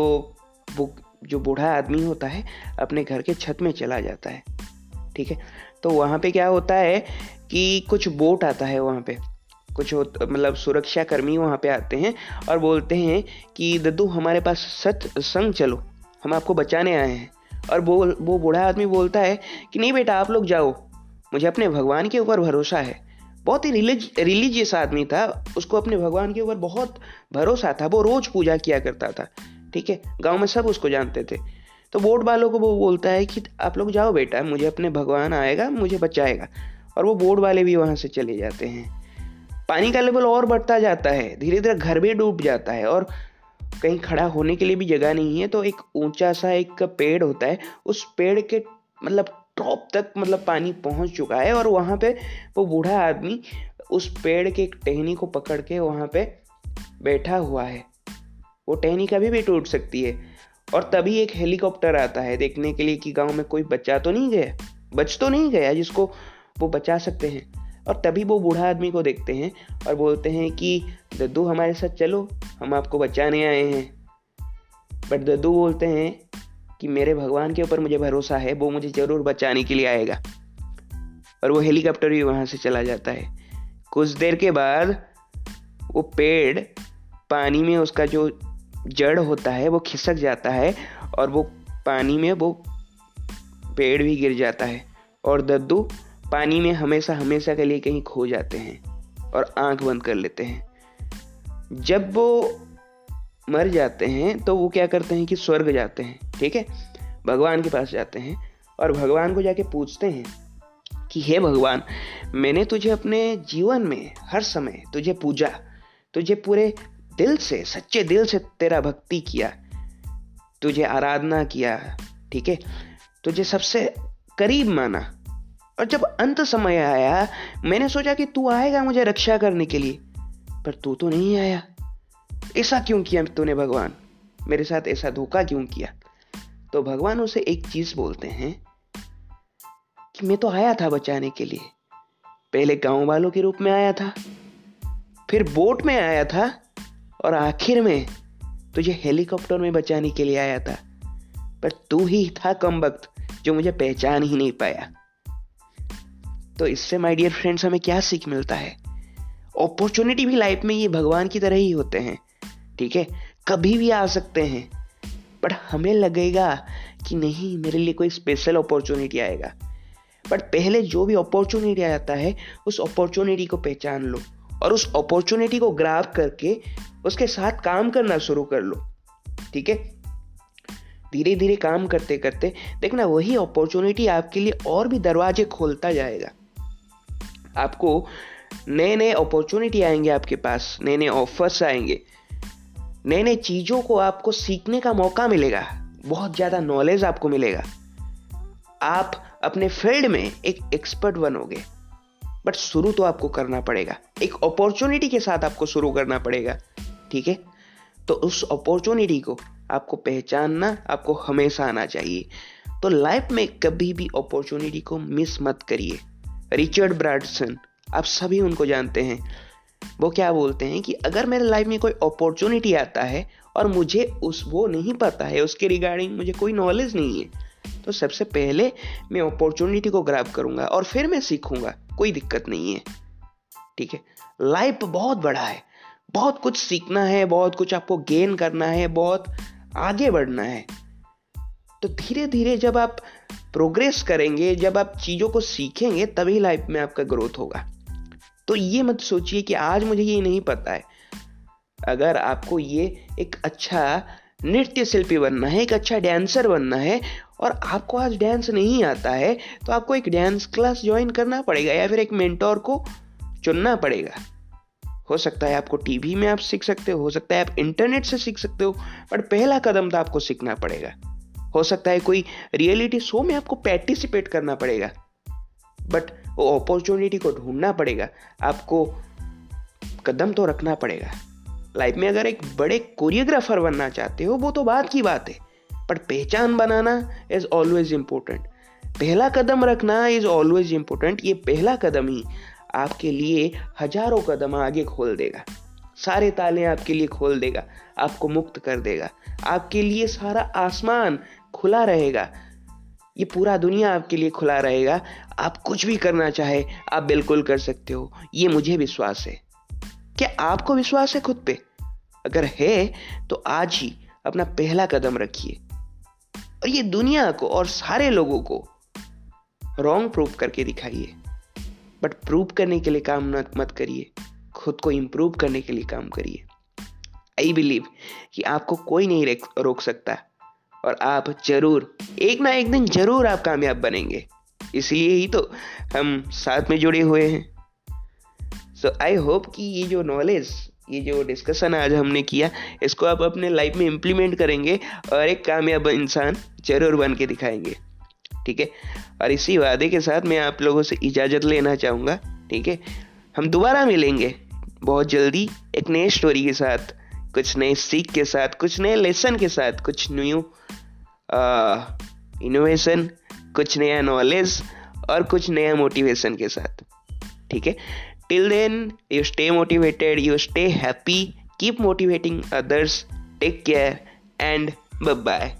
वो 0.68 0.94
जो 1.24 1.38
बूढ़ा 1.40 1.70
आदमी 1.72 2.02
होता 2.04 2.26
है, 2.26 2.44
अपने 2.80 3.04
घर 3.04 3.22
के 3.22 3.34
छत 3.34 3.62
में 3.62 3.70
चला 3.72 4.00
जाता 4.00 4.30
है, 4.30 4.42
ठीक 5.16 5.30
है? 5.30 5.38
तो 5.84 5.90
वहाँ 5.90 6.18
पे 6.18 6.30
क्या 6.30 6.46
होता 6.46 6.74
है 6.74 7.06
कि 7.50 7.80
कुछ 7.80 8.08
बोट 8.08 8.44
आता 8.44 8.66
है 8.66 8.80
वहाँ 8.80 9.00
पे। 9.00 9.18
कुछ 9.76 9.94
हो 9.94 10.12
मतलब 10.22 10.54
सुरक्षाकर्मी 10.54 11.38
वहाँ 11.38 11.56
पे 11.56 11.68
आते 11.68 11.96
हैं 11.96 12.14
और 12.48 12.58
बोलते 12.58 12.96
हैं 12.96 13.24
कि, 13.56 13.78
दद्दू, 13.78 14.06
हमारे 14.06 14.40
पास 14.40 14.58
सच 14.58 15.18
संग 15.18 15.52
चलो, 15.52 15.82
हम 16.24 16.34
आपको 16.34 16.54
बचाने 16.54 16.96
आए 16.96 17.10
हैं। 17.10 17.30
और 17.72 17.80
वो 17.80 18.14
वो 18.20 18.38
बूढ़ा 18.38 18.68
आदमी 18.68 18.86
बोलता 18.86 19.20
है 19.20 19.40
कि, 19.72 19.78
नहीं 19.78 19.92
बेटा, 19.92 20.20
आप 20.20 20.30
लोग 20.30 20.46
जाओ, 20.46 20.88
मुझे 21.34 21.46
अपने 21.46 21.68
भगवान 21.68 22.08
के 22.08 22.18
ऊपर 22.18 22.40
भरोसा 22.40 22.78
है। 22.78 23.00
बहुत 23.44 23.64
ही 23.64 23.70
रिलीज़, 23.70 24.20
रिलीजियस 24.20 24.74
आदमी 24.74 25.04
था, 25.04 25.44
उसको 25.56 25.76
अपने 25.76 25.96
भगवान 25.96 26.32
के 26.32 26.40
ऊपर 26.40 26.54
बहुत 26.54 26.94
भरोसा 27.32 27.74
था, 27.80 27.86
वो 27.86 28.02
रोज 28.02 28.26
पूजा 28.26 28.56
किया 28.56 28.78
करता 28.78 29.08
था, 29.08 29.26
ठीक 29.74 29.90
है? 29.90 30.02
गाँव 30.20 30.38
में 30.38 30.46
सब 30.46 30.66
उसको 30.66 30.88
जानते 30.88 31.24
थे। 31.24 31.63
तो 31.94 32.00
बोट 32.00 32.22
वालों 32.24 32.48
को 32.50 32.58
वो 32.58 32.76
बोलता 32.76 33.10
है 33.10 33.26
कि 33.26 33.42
आप 33.60 33.76
लोग 33.78 33.90
जाओ 33.90 34.12
बेटा, 34.12 34.42
मुझे 34.42 34.66
अपने 34.66 34.90
भगवान 34.90 35.32
आएगा, 35.32 35.68
मुझे 35.70 35.98
बचाएगा। 35.98 36.48
और 36.98 37.06
वो 37.06 37.14
बोट 37.14 37.38
वाले 37.38 37.64
भी 37.64 37.76
वहाँ 37.76 37.94
से 37.94 38.08
चले 38.08 38.36
जाते 38.36 38.66
हैं। 38.66 39.04
पानी 39.68 39.92
का 39.92 40.00
लेवल 40.00 40.26
और 40.26 40.46
बढ़ता 40.46 40.78
जाता 40.78 41.10
है 41.10 41.36
धीरे 41.40 41.60
धीरे 41.60 41.74
घर 41.74 42.00
भी 42.00 42.14
डूब 42.14 42.40
जाता 42.40 42.72
है 42.72 42.86
और 42.86 43.06
कहीं 43.82 43.98
खड़ा 43.98 44.24
होने 44.24 44.56
के 44.56 44.64
लिए 44.64 44.76
भी 44.76 44.84
जगह 44.84 45.14
नहीं 45.14 45.40
है 45.40 45.48
तो 45.48 45.62
एक 45.64 45.74
ऊँचा 45.96 46.32
सा 46.32 46.50
एक 46.50 46.82
पेड़ 46.82 47.22
होता 47.22 47.46
है, 47.46 47.58
उस 47.86 48.04
पेड़ 48.16 48.40
के 48.40 48.62
मतलब 49.04 49.24
टॉप 49.56 49.88
तक 49.94 50.12
मतलब 50.18 50.44
पानी 50.46 50.72
पहुँच 50.72 51.10
चुका 51.10 51.36
है 51.36 51.54
और 51.54 51.68
वहाँ 51.68 51.96
पे 51.96 52.16
वो 52.56 52.66
बूढ़ा 52.66 52.98
आदमी 53.00 53.40
उस 53.90 54.14
पेड़ 54.22 54.50
के 54.50 54.62
एक 54.62 54.74
टहनी 54.86 55.14
को 55.14 55.26
पकड़ 55.26 55.60
के 55.60 55.78
वहाँ 55.78 56.10
पे 56.12 56.32
बैठा 57.02 57.36
हुआ 57.36 57.64
है। 57.64 57.84
वो 58.68 58.74
टहनी 58.74 59.06
कभी 59.06 59.30
भी 59.30 59.42
टूट 59.42 59.66
सकती 59.66 60.02
है। 60.02 60.33
और 60.74 60.82
तभी 60.82 61.18
एक 61.18 61.32
हेलीकॉप्टर 61.34 61.96
आता 61.96 62.20
है 62.20 62.36
देखने 62.36 62.72
के 62.72 62.82
लिए 62.82 62.96
कि 62.96 63.12
गाँव 63.12 63.32
में 63.32 63.44
कोई 63.44 63.62
बच्चा 63.62 63.98
तो 63.98 64.10
नहीं 64.10 64.30
गया? 64.30 64.66
बच 64.94 65.18
तो 65.20 65.28
नहीं 65.28 65.50
गया 65.50 65.74
जिसको 65.74 66.12
वो 66.58 66.68
बचा 66.68 66.98
सकते 66.98 67.28
हैं। 67.28 67.64
और 67.88 68.02
तभी 68.04 68.24
वो 68.24 68.40
बूढ़ा 68.40 68.70
आदमी 68.70 68.90
को 68.90 69.02
देखते 69.02 69.34
हैं 69.34 69.52
और 69.88 69.94
बोलते 69.94 70.30
हैं 70.30 70.50
कि, 70.52 70.84
दद्दू 71.18 71.44
हमारे 71.44 71.74
साथ 71.74 71.88
चलो, 71.88 72.28
हम 72.60 72.74
आपको 72.74 72.98
बचाने 72.98 73.44
आए 73.44 73.64
हैं। 73.64 74.06
बट 75.10 75.20
दद्दू 75.20 75.52
बोलते 75.52 75.86
हैं 75.86 76.20
कि, 76.80 76.88
मेरे 76.88 77.14
भगवान 77.14 77.54
के 77.54 77.62
ऊपर 77.62 77.80
मुझे 77.80 77.98
भरोसा 77.98 78.36
है, 78.36 78.52
वो 78.52 78.70
मुझे 78.70 78.88
ज़रूर 78.88 79.22
बचाने 79.22 79.64
के 79.64 79.74
लिए 79.74 79.86
आएगा। 79.86 80.22
और 81.44 81.52
वो 81.52 81.60
हेलीकॉप्टर 81.60 82.08
भी 82.08 82.22
वहाँ 82.22 82.44
से 82.44 82.58
चला 82.58 82.82
जाता 82.82 83.10
है। 83.10 83.36
कुछ 83.92 84.08
देर 84.08 84.34
के 84.34 84.50
बाद 84.50 85.04
वो 85.90 86.02
पेड़ 86.02 86.60
पानी 87.30 87.62
में 87.62 87.76
उसका 87.76 88.06
जो 88.06 88.40
जड़ 88.86 89.18
होता 89.18 89.50
है, 89.50 89.68
वो 89.68 89.78
खिसक 89.78 90.14
जाता 90.14 90.50
है 90.50 90.74
और 91.18 91.30
वो 91.30 91.42
पानी 91.86 92.18
में 92.18 92.32
वो 92.32 92.62
पेड़ 93.76 94.02
भी 94.02 94.16
गिर 94.16 94.34
जाता 94.34 94.64
है 94.64 94.84
और 95.24 95.42
दद्दू 95.42 95.88
पानी 96.32 96.60
में 96.60 96.72
हमेशा 96.72 97.14
हमेशा 97.14 97.54
के 97.54 97.64
लिए 97.64 97.80
कहीं 97.80 98.02
खो 98.02 98.26
जाते 98.26 98.58
हैं 98.58 99.04
और 99.32 99.54
आँख 99.58 99.82
बंद 99.82 100.02
कर 100.02 100.14
लेते 100.14 100.44
हैं। 100.44 100.68
जब 101.72 102.14
वो 102.14 102.58
मर 103.50 103.68
जाते 103.68 104.06
हैं 104.06 104.38
तो 104.38 104.56
वो 104.56 104.68
क्या 104.68 104.86
करते 104.86 105.14
हैं 105.14 105.26
कि 105.26 105.36
स्वर्ग 105.36 105.72
जाते 105.72 106.02
हैं, 106.02 106.18
ठीक 106.40 106.56
है? 106.56 106.66
भगवान 107.26 107.62
के 107.62 107.68
पास 107.68 107.90
जाते 107.90 108.18
हैं 108.18 108.52
और 108.80 108.92
भगवान 108.92 109.34
को 109.34 109.42
जाके 109.42 109.62
पूछते 109.62 110.06
हैं 110.06 110.24
कि, 111.08 111.20
हे 111.20 111.40
भगवान, 111.40 111.82
मैंने 112.34 112.64
तुझे 112.64 112.90
अपने 112.90 113.36
जीवन 113.36 113.82
में 113.82 114.14
हर 114.20 114.42
समय 114.42 114.82
तुझे 114.92 115.12
पूजा, 115.12 115.50
तुझे 116.14 116.34
पूरे 116.34 116.74
दिल 117.16 117.36
से, 117.36 117.64
सच्चे 117.64 118.04
दिल 118.04 118.26
से 118.26 118.38
तेरा 118.38 118.80
भक्ति 118.80 119.20
किया। 119.20 119.56
तुझे 120.62 120.82
आराधना 120.82 121.44
किया, 121.44 121.96
ठीक 122.32 122.48
है? 122.48 122.58
तुझे 123.24 123.44
सबसे 123.44 123.94
करीब 124.38 124.68
माना। 124.68 125.24
और 125.78 125.84
जब 125.84 126.04
अंत 126.04 126.40
समय 126.40 126.76
आया, 126.76 127.28
मैंने 127.64 127.88
सोचा 127.88 128.14
कि 128.14 128.24
तू 128.24 128.50
आएगा 128.50 128.84
मुझे 128.84 129.04
रक्षा 129.04 129.38
करने 129.38 129.66
के 129.66 129.78
लिए, 129.78 129.98
पर 130.64 130.74
तू 130.74 130.94
तो 130.94 131.08
नहीं 131.08 131.38
आया। 131.38 131.62
ऐसा 132.56 132.80
क्यों 132.80 133.02
किया 133.02 133.24
तूने 133.24 133.54
भगवान? 133.54 133.92
मेरे 134.48 134.64
साथ 134.64 134.88
ऐसा 134.88 135.10
धोखा 135.10 135.42
क्यों 135.42 135.66
किया? 135.66 135.94
तो 136.72 136.82
भगवान 136.82 137.20
उसे 137.20 137.40
एक 137.40 137.68
चीज़ 137.68 137.94
बोलते 137.94 138.28
हैं 138.28 138.64
कि 140.16 140.26
मैं 140.26 140.36
तो 140.36 140.50
आया 140.50 140.74
था 140.74 140.88
बचाने 140.88 141.30
के 141.30 141.44
लिए। 141.44 141.60
पहले 142.52 142.76
गाँव 142.76 143.04
वालों 143.04 143.30
के 143.30 143.40
रूप 143.40 143.56
में 143.60 143.72
आया 143.72 143.92
था, 143.92 144.14
फिर 145.30 145.42
बोट 145.42 145.82
में 145.82 146.00
आया 146.00 146.24
था 146.24 146.60
और 147.24 147.34
आखिर 147.34 147.82
में 147.82 148.06
तुझे 148.74 149.00
हेलीकॉप्टर 149.04 149.58
में 149.58 149.72
बचाने 149.72 150.10
के 150.10 150.24
लिए 150.24 150.36
आया 150.36 150.58
था। 150.58 150.78
पर 151.62 151.70
तू 151.90 152.06
ही 152.06 152.30
था 152.30 152.52
कम 152.52 152.80
वक्त 152.80 153.20
जो 153.42 153.54
मुझे 153.54 153.72
पहचान 153.72 154.22
ही 154.22 154.36
नहीं 154.36 154.52
पाया। 154.52 154.92
तो 156.58 156.66
इससे 156.66 156.98
माय 156.98 157.16
डियर 157.16 157.32
फ्रेंड्स 157.32 157.64
हमें 157.64 157.80
क्या 157.80 158.00
सीख 158.00 158.28
मिलता 158.28 158.54
है? 158.54 158.76
अपॉर्चुनिटी 159.60 160.26
भी 160.26 160.36
लाइफ 160.36 160.60
में 160.64 160.74
ये 160.74 160.88
भगवान 160.88 161.28
की 161.28 161.40
तरह 161.40 161.56
ही 161.56 161.70
होते 161.70 161.98
हैं, 161.98 162.18
ठीक 162.78 162.96
है? 162.96 163.06
कभी 163.48 163.78
भी 163.78 163.90
आ 163.90 164.06
सकते 164.06 164.42
हैं 164.42 164.70
बट 165.42 165.52
हमें 165.70 165.94
लगेगा 165.94 166.66
कि 167.08 167.14
नहीं, 167.14 167.58
मेरे 167.58 167.78
लिए 167.78 167.94
कोई 167.94 168.10
स्पेशल 168.10 168.56
अपॉर्चुनिटी 168.56 169.18
आएगा। 169.18 169.54
बट 170.30 170.40
पहले 170.40 170.82
जो 170.82 171.06
भी 171.06 171.14
अपॉर्चुनिटी 171.14 171.82
आता 171.82 172.14
है, 172.14 172.36
उस 172.66 172.80
अपॉर्चुनिटी 172.80 173.46
को 173.46 173.56
पहचान 173.56 174.02
लो 174.02 174.20
और 174.62 174.72
उस 174.72 174.94
अपॉर्चुनिटी 174.96 175.58
को 175.58 175.70
ग्राफ 175.70 176.12
करके 176.16 176.60
उसके 177.04 177.26
साथ 177.26 177.60
काम 177.64 177.90
करना 177.90 178.18
शुरू 178.18 178.44
कर 178.44 178.60
लो, 178.60 178.84
ठीक 179.52 179.68
है? 179.68 179.76
धीरे 181.12 181.34
धीरे 181.36 181.56
काम 181.56 181.86
करते 181.86 182.16
करते 182.18 182.52
देखना 182.80 183.04
वही 183.06 183.34
अपॉर्चुनिटी 183.36 184.06
आपके 184.06 184.40
लिए 184.40 184.58
और 184.66 184.88
भी 184.88 184.98
दरवाजे 184.98 185.44
खोलता 185.44 185.92
जाएगा। 185.92 186.30
आपको 187.56 188.06
नए 188.68 188.96
नए 188.96 189.10
अपॉर्चुनिटी 189.12 189.82
आएँगे 189.82 190.10
आपके 190.10 190.36
पास 190.36 190.76
नए 190.82 190.96
नए 190.96 191.08
ऑफर्स 191.08 191.62
आएँगे। 191.62 192.00
नए 193.06 193.22
नए 193.22 193.34
चीज़ों 193.36 193.80
को 193.82 193.98
आपको 193.98 194.32
सीखने 194.32 194.80
का 194.80 194.92
मौका 194.92 195.28
मिलेगा, 195.28 195.62
बहुत 196.06 196.36
ज़्यादा 196.36 196.58
नॉलेज 196.60 197.04
आपको 197.04 197.28
मिलेगा। 197.28 197.62
आप 198.82 199.22
अपने 199.44 199.68
फ़ील्ड 199.68 200.06
में 200.06 200.32
एक 200.44 200.58
एक्सपर्ट 200.74 201.16
बनोगे 201.16 201.62
बट 202.46 202.54
शुरू 202.54 202.92
तो 202.92 203.02
आपको 203.02 203.28
करना 203.28 203.60
पड़ेगा। 203.60 203.96
एक 204.22 204.34
अपॉर्चुनिटी 204.44 205.08
के 205.08 205.20
साथ 205.20 205.44
आपको 205.44 205.66
शुरू 205.66 205.90
करना 205.92 206.18
पड़ेगा। 206.18 206.58
ठीक 207.14 207.28
है? 207.28 207.38
तो 208.08 208.14
उस 208.14 208.42
अपॉर्चुनिटी 208.52 209.20
को 209.20 209.38
आपको 209.70 209.96
पहचानना, 209.96 210.76
आपको 210.90 211.14
हमेशा 211.14 211.64
आना 211.64 211.84
चाहिए। 211.86 212.28
तो 212.82 212.88
लाइफ 212.88 213.28
में 213.32 213.46
कभी 213.58 213.92
भी 213.92 214.08
अपॉर्चुनिटी 214.16 214.80
को 214.80 214.98
मिस 214.98 215.40
मत 215.42 215.62
करिए। 215.62 215.98
रिचर्ड 216.52 216.98
ब्राडसन 216.98 217.56
आप 217.94 218.04
सभी 218.04 218.40
उनको 218.40 218.66
जानते 218.66 219.02
हैं। 219.02 219.18
वो 220.00 220.10
क्या 220.10 220.32
बोलते 220.32 220.64
हैं 220.64 220.80
कि 220.82 220.92
अगर 220.92 221.26
मेरे 221.26 221.44
लाइफ 221.44 221.66
में 221.66 221.78
कोई 221.78 221.92
अपॉर्चुनिटी 221.92 222.74
आता 222.74 223.02
है 223.02 223.26
और 223.56 223.66
मुझे 223.66 224.04
उस, 224.22 224.42
वो 224.46 224.66
नहीं 224.66 224.94
पता 224.94 225.24
है, 225.24 225.40
उसके 225.40 225.68
रिगार्डिंग 225.68 226.16
मुझे 226.16 226.32
कोई 226.32 226.52
नॉलेज 226.52 226.94
नहीं 226.96 227.20
है 227.20 227.82
तो 227.84 227.92
सबसे 227.92 228.24
पहले 228.24 228.72
मैं 229.12 229.20
अपॉर्चुनिटी 229.20 229.90
को 229.90 230.02
ग्रैब 230.02 230.26
करूँगा 230.26 230.64
और 230.64 230.84
फिर 230.84 231.06
मैं 231.06 231.20
सीखूँगा, 231.20 231.74
कोई 231.98 232.12
दिक्कत 232.12 232.48
नहीं 232.48 232.74
है। 232.74 232.80
ठीक 233.78 233.94
है? 233.94 234.00
लाइफ 234.40 234.78
बहुत 234.84 235.18
बड़ा 235.18 235.40
है। 235.40 235.62
बहुत 236.14 236.38
कुछ 236.38 236.56
सीखना 236.56 237.02
है, 237.04 237.24
बहुत 237.24 237.54
कुछ 237.54 237.74
आपको 237.74 237.96
गेन 237.98 238.34
करना 238.34 238.66
है, 238.66 238.88
बहुत 238.88 239.24
आगे 239.76 240.10
बढ़ना 240.10 240.42
है। 240.42 240.64
तो 241.82 241.88
धीरे 241.88 242.26
धीरे 242.26 242.56
जब 242.56 242.78
आप 242.78 242.96
प्रोग्रेस 243.52 244.02
करेंगे, 244.02 244.54
जब 244.56 244.78
आप 244.78 244.92
चीज़ों 245.04 245.28
को 245.28 245.40
सीखेंगे, 245.40 246.06
तभी 246.06 246.38
लाइफ 246.38 246.66
में 246.70 246.80
आपका 246.80 247.02
ग्रोथ 247.02 247.38
होगा। 247.38 247.64
तो 248.48 248.54
ये 248.56 248.82
मत 248.82 249.00
सोचिए 249.00 249.42
कि 249.42 249.54
आज 249.54 249.84
मुझे 249.84 250.02
ये 250.02 250.20
नहीं 250.20 250.40
पता 250.40 250.72
है। 250.72 250.82
अगर 251.78 252.16
आपको 252.16 252.58
ये 252.58 252.84
एक 253.20 253.36
अच्छा 253.44 254.02
नृत्य 254.44 254.84
शिल्पी 254.84 255.18
बनना 255.18 255.48
है, 255.48 255.62
एक 255.62 255.72
अच्छा 255.72 255.98
डांसर 255.98 256.48
बनना 256.48 256.76
है, 256.76 257.00
और 257.40 257.50
आपको 257.50 257.98
आज 257.98 258.16
डांस 258.16 258.50
नहीं 258.50 258.84
आता 258.84 259.10
है 259.10 259.34
तो 259.66 259.72
आपको 259.72 259.94
एक 259.94 260.08
डांस 260.08 260.46
क्लास 260.46 260.82
ज्वाइन 260.84 261.10
करना 261.10 261.40
पड़ेगा 261.42 261.72
या 261.72 261.88
फिर 261.88 261.98
एक 261.98 262.12
मेंटोर 262.12 262.58
को 262.58 262.84
चुनना 263.44 263.74
पड़ेगा। 263.76 264.10
हो 265.10 265.16
सकता 265.16 265.46
है 265.46 265.54
आपको 265.54 265.76
टीवी 265.76 266.14
में 266.14 266.26
आप 266.28 266.38
सीख 266.38 266.64
सकते 266.64 266.92
हो 266.92 266.98
हो 266.98 267.10
सकता 267.10 267.36
है 267.36 267.44
आप 267.44 267.58
इंटरनेट 267.58 268.04
से 268.04 268.18
सीख 268.18 268.38
सकते 268.38 268.64
हो 268.64 268.72
बट 269.12 269.28
पहला 269.30 269.58
कदम 269.58 269.90
तो 269.90 269.98
आपको 269.98 270.20
सीखना 270.20 270.54
पड़ेगा। 270.54 270.92
हो 271.54 271.62
सकता 271.62 271.90
है 271.90 272.00
कोई 272.00 272.24
रियलिटी 272.54 273.00
शो 273.00 273.22
में 273.22 273.34
आपको 273.34 273.56
पार्टिसिपेट 273.56 274.28
करना 274.28 274.54
पड़ेगा 274.54 274.90
बट 275.82 276.10
वो 276.36 276.58
अपॉर्चुनिटी 276.60 277.18
को 277.18 277.30
ढूंढना 277.32 277.72
पड़ेगा, 277.72 278.08
आपको 278.42 278.84
कदम 280.06 280.32
तो 280.32 280.44
रखना 280.46 280.74
पड़ेगा। 280.74 281.10
लाइफ 281.76 281.96
में 281.96 282.08
अगर 282.08 282.26
एक 282.26 282.40
बड़े 282.56 282.78
कोरियोग्राफर 282.98 283.60
बनना 283.60 283.88
चाहते 283.88 284.24
हो, 284.24 284.34
वो 284.34 284.50
तो 284.50 284.64
बात 284.64 284.88
की 284.88 285.02
बात 285.02 285.28
है 285.28 285.38
पर 285.88 285.98
पहचान 285.98 286.56
बनाना 286.56 286.96
इज़ 287.32 287.46
ऑलवेज 287.52 287.92
इम्पोर्टेंट 287.92 288.46
पहला 289.00 289.28
कदम 289.28 289.64
रखना 289.64 290.06
इज़ 290.06 290.26
ऑलवेज 290.26 290.72
इम्पोर्टेंट 290.72 291.20
ये 291.24 291.34
पहला 291.46 291.76
कदम 291.76 292.08
ही 292.08 292.22
आपके 292.74 293.10
लिए 293.10 293.52
हज़ारों 293.80 294.20
कदम 294.20 294.54
आगे 294.54 294.84
खोल 294.84 295.16
देगा। 295.16 295.44
सारे 295.96 296.30
ताले 296.30 296.64
आपके 296.64 296.94
लिए 296.94 297.06
खोल 297.06 297.38
देगा, 297.40 297.62
आपको 297.98 298.28
मुक्त 298.28 298.58
कर 298.58 298.80
देगा। 298.80 299.08
आपके 299.46 299.82
लिए 299.82 300.06
सारा 300.06 300.42
आसमान 300.56 301.18
खुला 301.54 301.84
रहेगा। 301.84 302.28
ये 303.16 303.24
पूरा 303.24 303.56
दुनिया 303.56 303.94
आपके 303.94 304.16
लिए 304.16 304.30
खुला 304.30 304.58
रहेगा। 304.58 305.00
आप 305.38 305.56
कुछ 305.56 305.86
भी 305.86 305.96
करना 305.96 306.30
चाहे, 306.30 306.64
आप 306.92 307.02
बिल्कुल 307.02 307.42
कर 307.42 307.58
सकते 307.58 307.92
हो। 307.92 308.12
ये 308.34 308.48
मुझे 308.48 308.76
विश्वास 308.76 309.26
है। 309.26 309.40
क्या 310.18 310.28
आपको 310.40 310.74
विश्वास 310.74 311.14
है 311.14 311.20
खुद 311.20 311.42
पे? 311.46 311.58
अगर 312.26 312.44
है 312.44 312.86
तो 313.30 313.42
आज 313.46 313.74
ही 313.74 313.94
अपना 314.26 314.44
पहला 314.44 314.86
कदम 314.86 315.18
रखिए। 315.18 315.60
और 316.34 316.68
ये 316.68 316.82
दुनिया 316.82 317.30
को 317.32 317.48
और 317.48 317.66
सारे 317.66 318.10
लोगों 318.10 318.42
को 318.42 318.64
रॉन्ग 319.80 320.10
प्रूफ 320.10 320.36
करके 320.36 320.64
दिखाइए। 320.64 321.14
बट 322.04 322.14
प्रूव 322.26 322.44
करने 322.56 322.80
के 322.80 322.90
लिए 322.90 323.00
काम 323.00 323.30
मत 323.56 323.70
करिए। 323.70 324.10
खुद 324.54 324.80
को 324.80 324.90
इम्प्रूव 324.90 325.30
करने 325.30 325.60
के 325.60 325.72
लिए 325.72 325.84
काम 325.84 326.08
करिए। 326.08 326.44
आई 327.40 327.52
बिलीव 327.52 327.84
कि 328.34 328.42
आपको 328.42 328.76
कोई 328.76 329.06
नहीं 329.06 329.36
रोक 329.58 329.80
सकता। 329.80 330.18
और 330.84 330.96
आप 331.02 331.28
ज़रूर, 331.46 331.96
एक 332.18 332.40
ना 332.40 332.50
एक 332.50 332.70
दिन 332.70 332.86
ज़रूर 332.86 333.26
आप 333.26 333.40
कामयाब 333.40 333.76
बनेंगे। 333.76 334.26
इसलिए 334.74 335.10
ही 335.10 335.26
तो 335.28 335.40
हम 335.96 336.22
साथ 336.30 336.70
में 336.70 336.78
जुड़े 336.78 337.00
हुए 337.00 337.22
हैं। 337.28 337.42
सो 338.74 338.92
आई 339.02 339.14
होप 339.14 339.46
कि 339.46 339.62
ये 339.62 339.86
जो 339.86 340.02
नॉलेज 340.02 340.50
ये 340.90 341.00
जो 341.00 341.22
डिस्कशन 341.22 341.74
आज 341.74 341.92
हमने 341.94 342.22
किया, 342.22 342.50
इसको 342.82 343.06
आप 343.06 343.22
अपने 343.22 343.48
लाइफ 343.48 343.76
में 343.76 343.86
इम्प्लीमेंट 343.86 344.38
करेंगे 344.38 344.78
और 345.12 345.28
एक 345.28 345.44
कामयाब 345.44 345.88
इंसान 345.88 346.36
ज़रूर 346.66 346.96
बन 346.96 347.14
के 347.14 347.26
दिखाएँगे। 347.26 347.76
ठीक 348.46 348.60
है? 348.60 348.70
और 349.22 349.30
इसी 349.30 349.58
वादे 349.58 349.88
के 349.88 350.00
साथ 350.00 350.20
मैं 350.22 350.38
आप 350.38 350.62
लोगों 350.62 350.82
से 350.82 350.96
इजाज़त 351.02 351.44
लेना 351.44 351.74
चाहूँगा, 351.74 352.18
ठीक 352.50 352.68
है? 352.68 352.78
हम 353.36 353.48
दोबारा 353.48 353.84
मिलेंगे, 353.86 354.34
बहुत 354.82 355.08
जल्दी, 355.08 355.48
एक 355.74 355.90
नए 355.90 356.10
स्टोरी 356.10 356.44
के 356.44 356.52
साथ, 356.52 356.78
कुछ 357.34 357.56
नए 357.56 357.74
सीख 357.74 358.10
के 358.12 358.24
साथ, 358.24 358.48
कुछ 358.48 358.80
नए 358.80 358.94
लेसन 358.96 359.36
के 359.36 359.48
साथ, 359.48 359.72
कुछ 359.84 360.06
न्यू 360.10 360.44
इनोवेशन 362.42 363.10
कुछ 363.56 363.78
नया 363.78 364.00
नॉलेज 364.00 364.62
और 365.10 365.22
कुछ 365.22 365.50
नया 365.50 365.74
मोटिवेशन 365.74 366.36
के 366.36 366.48
साथ, 366.48 366.84
ठीक 367.50 367.66
है? 367.66 367.76
Till 368.28 368.48
then 368.48 368.92
you 369.12 369.22
stay 369.24 369.50
motivated 369.50 370.20
you 370.20 370.38
stay 370.38 370.68
happy 370.68 371.34
keep 371.60 371.80
motivating 371.80 372.42
others 372.52 373.04
take 373.40 373.62
care 373.64 374.00
and 374.40 374.72
bye 375.02 375.54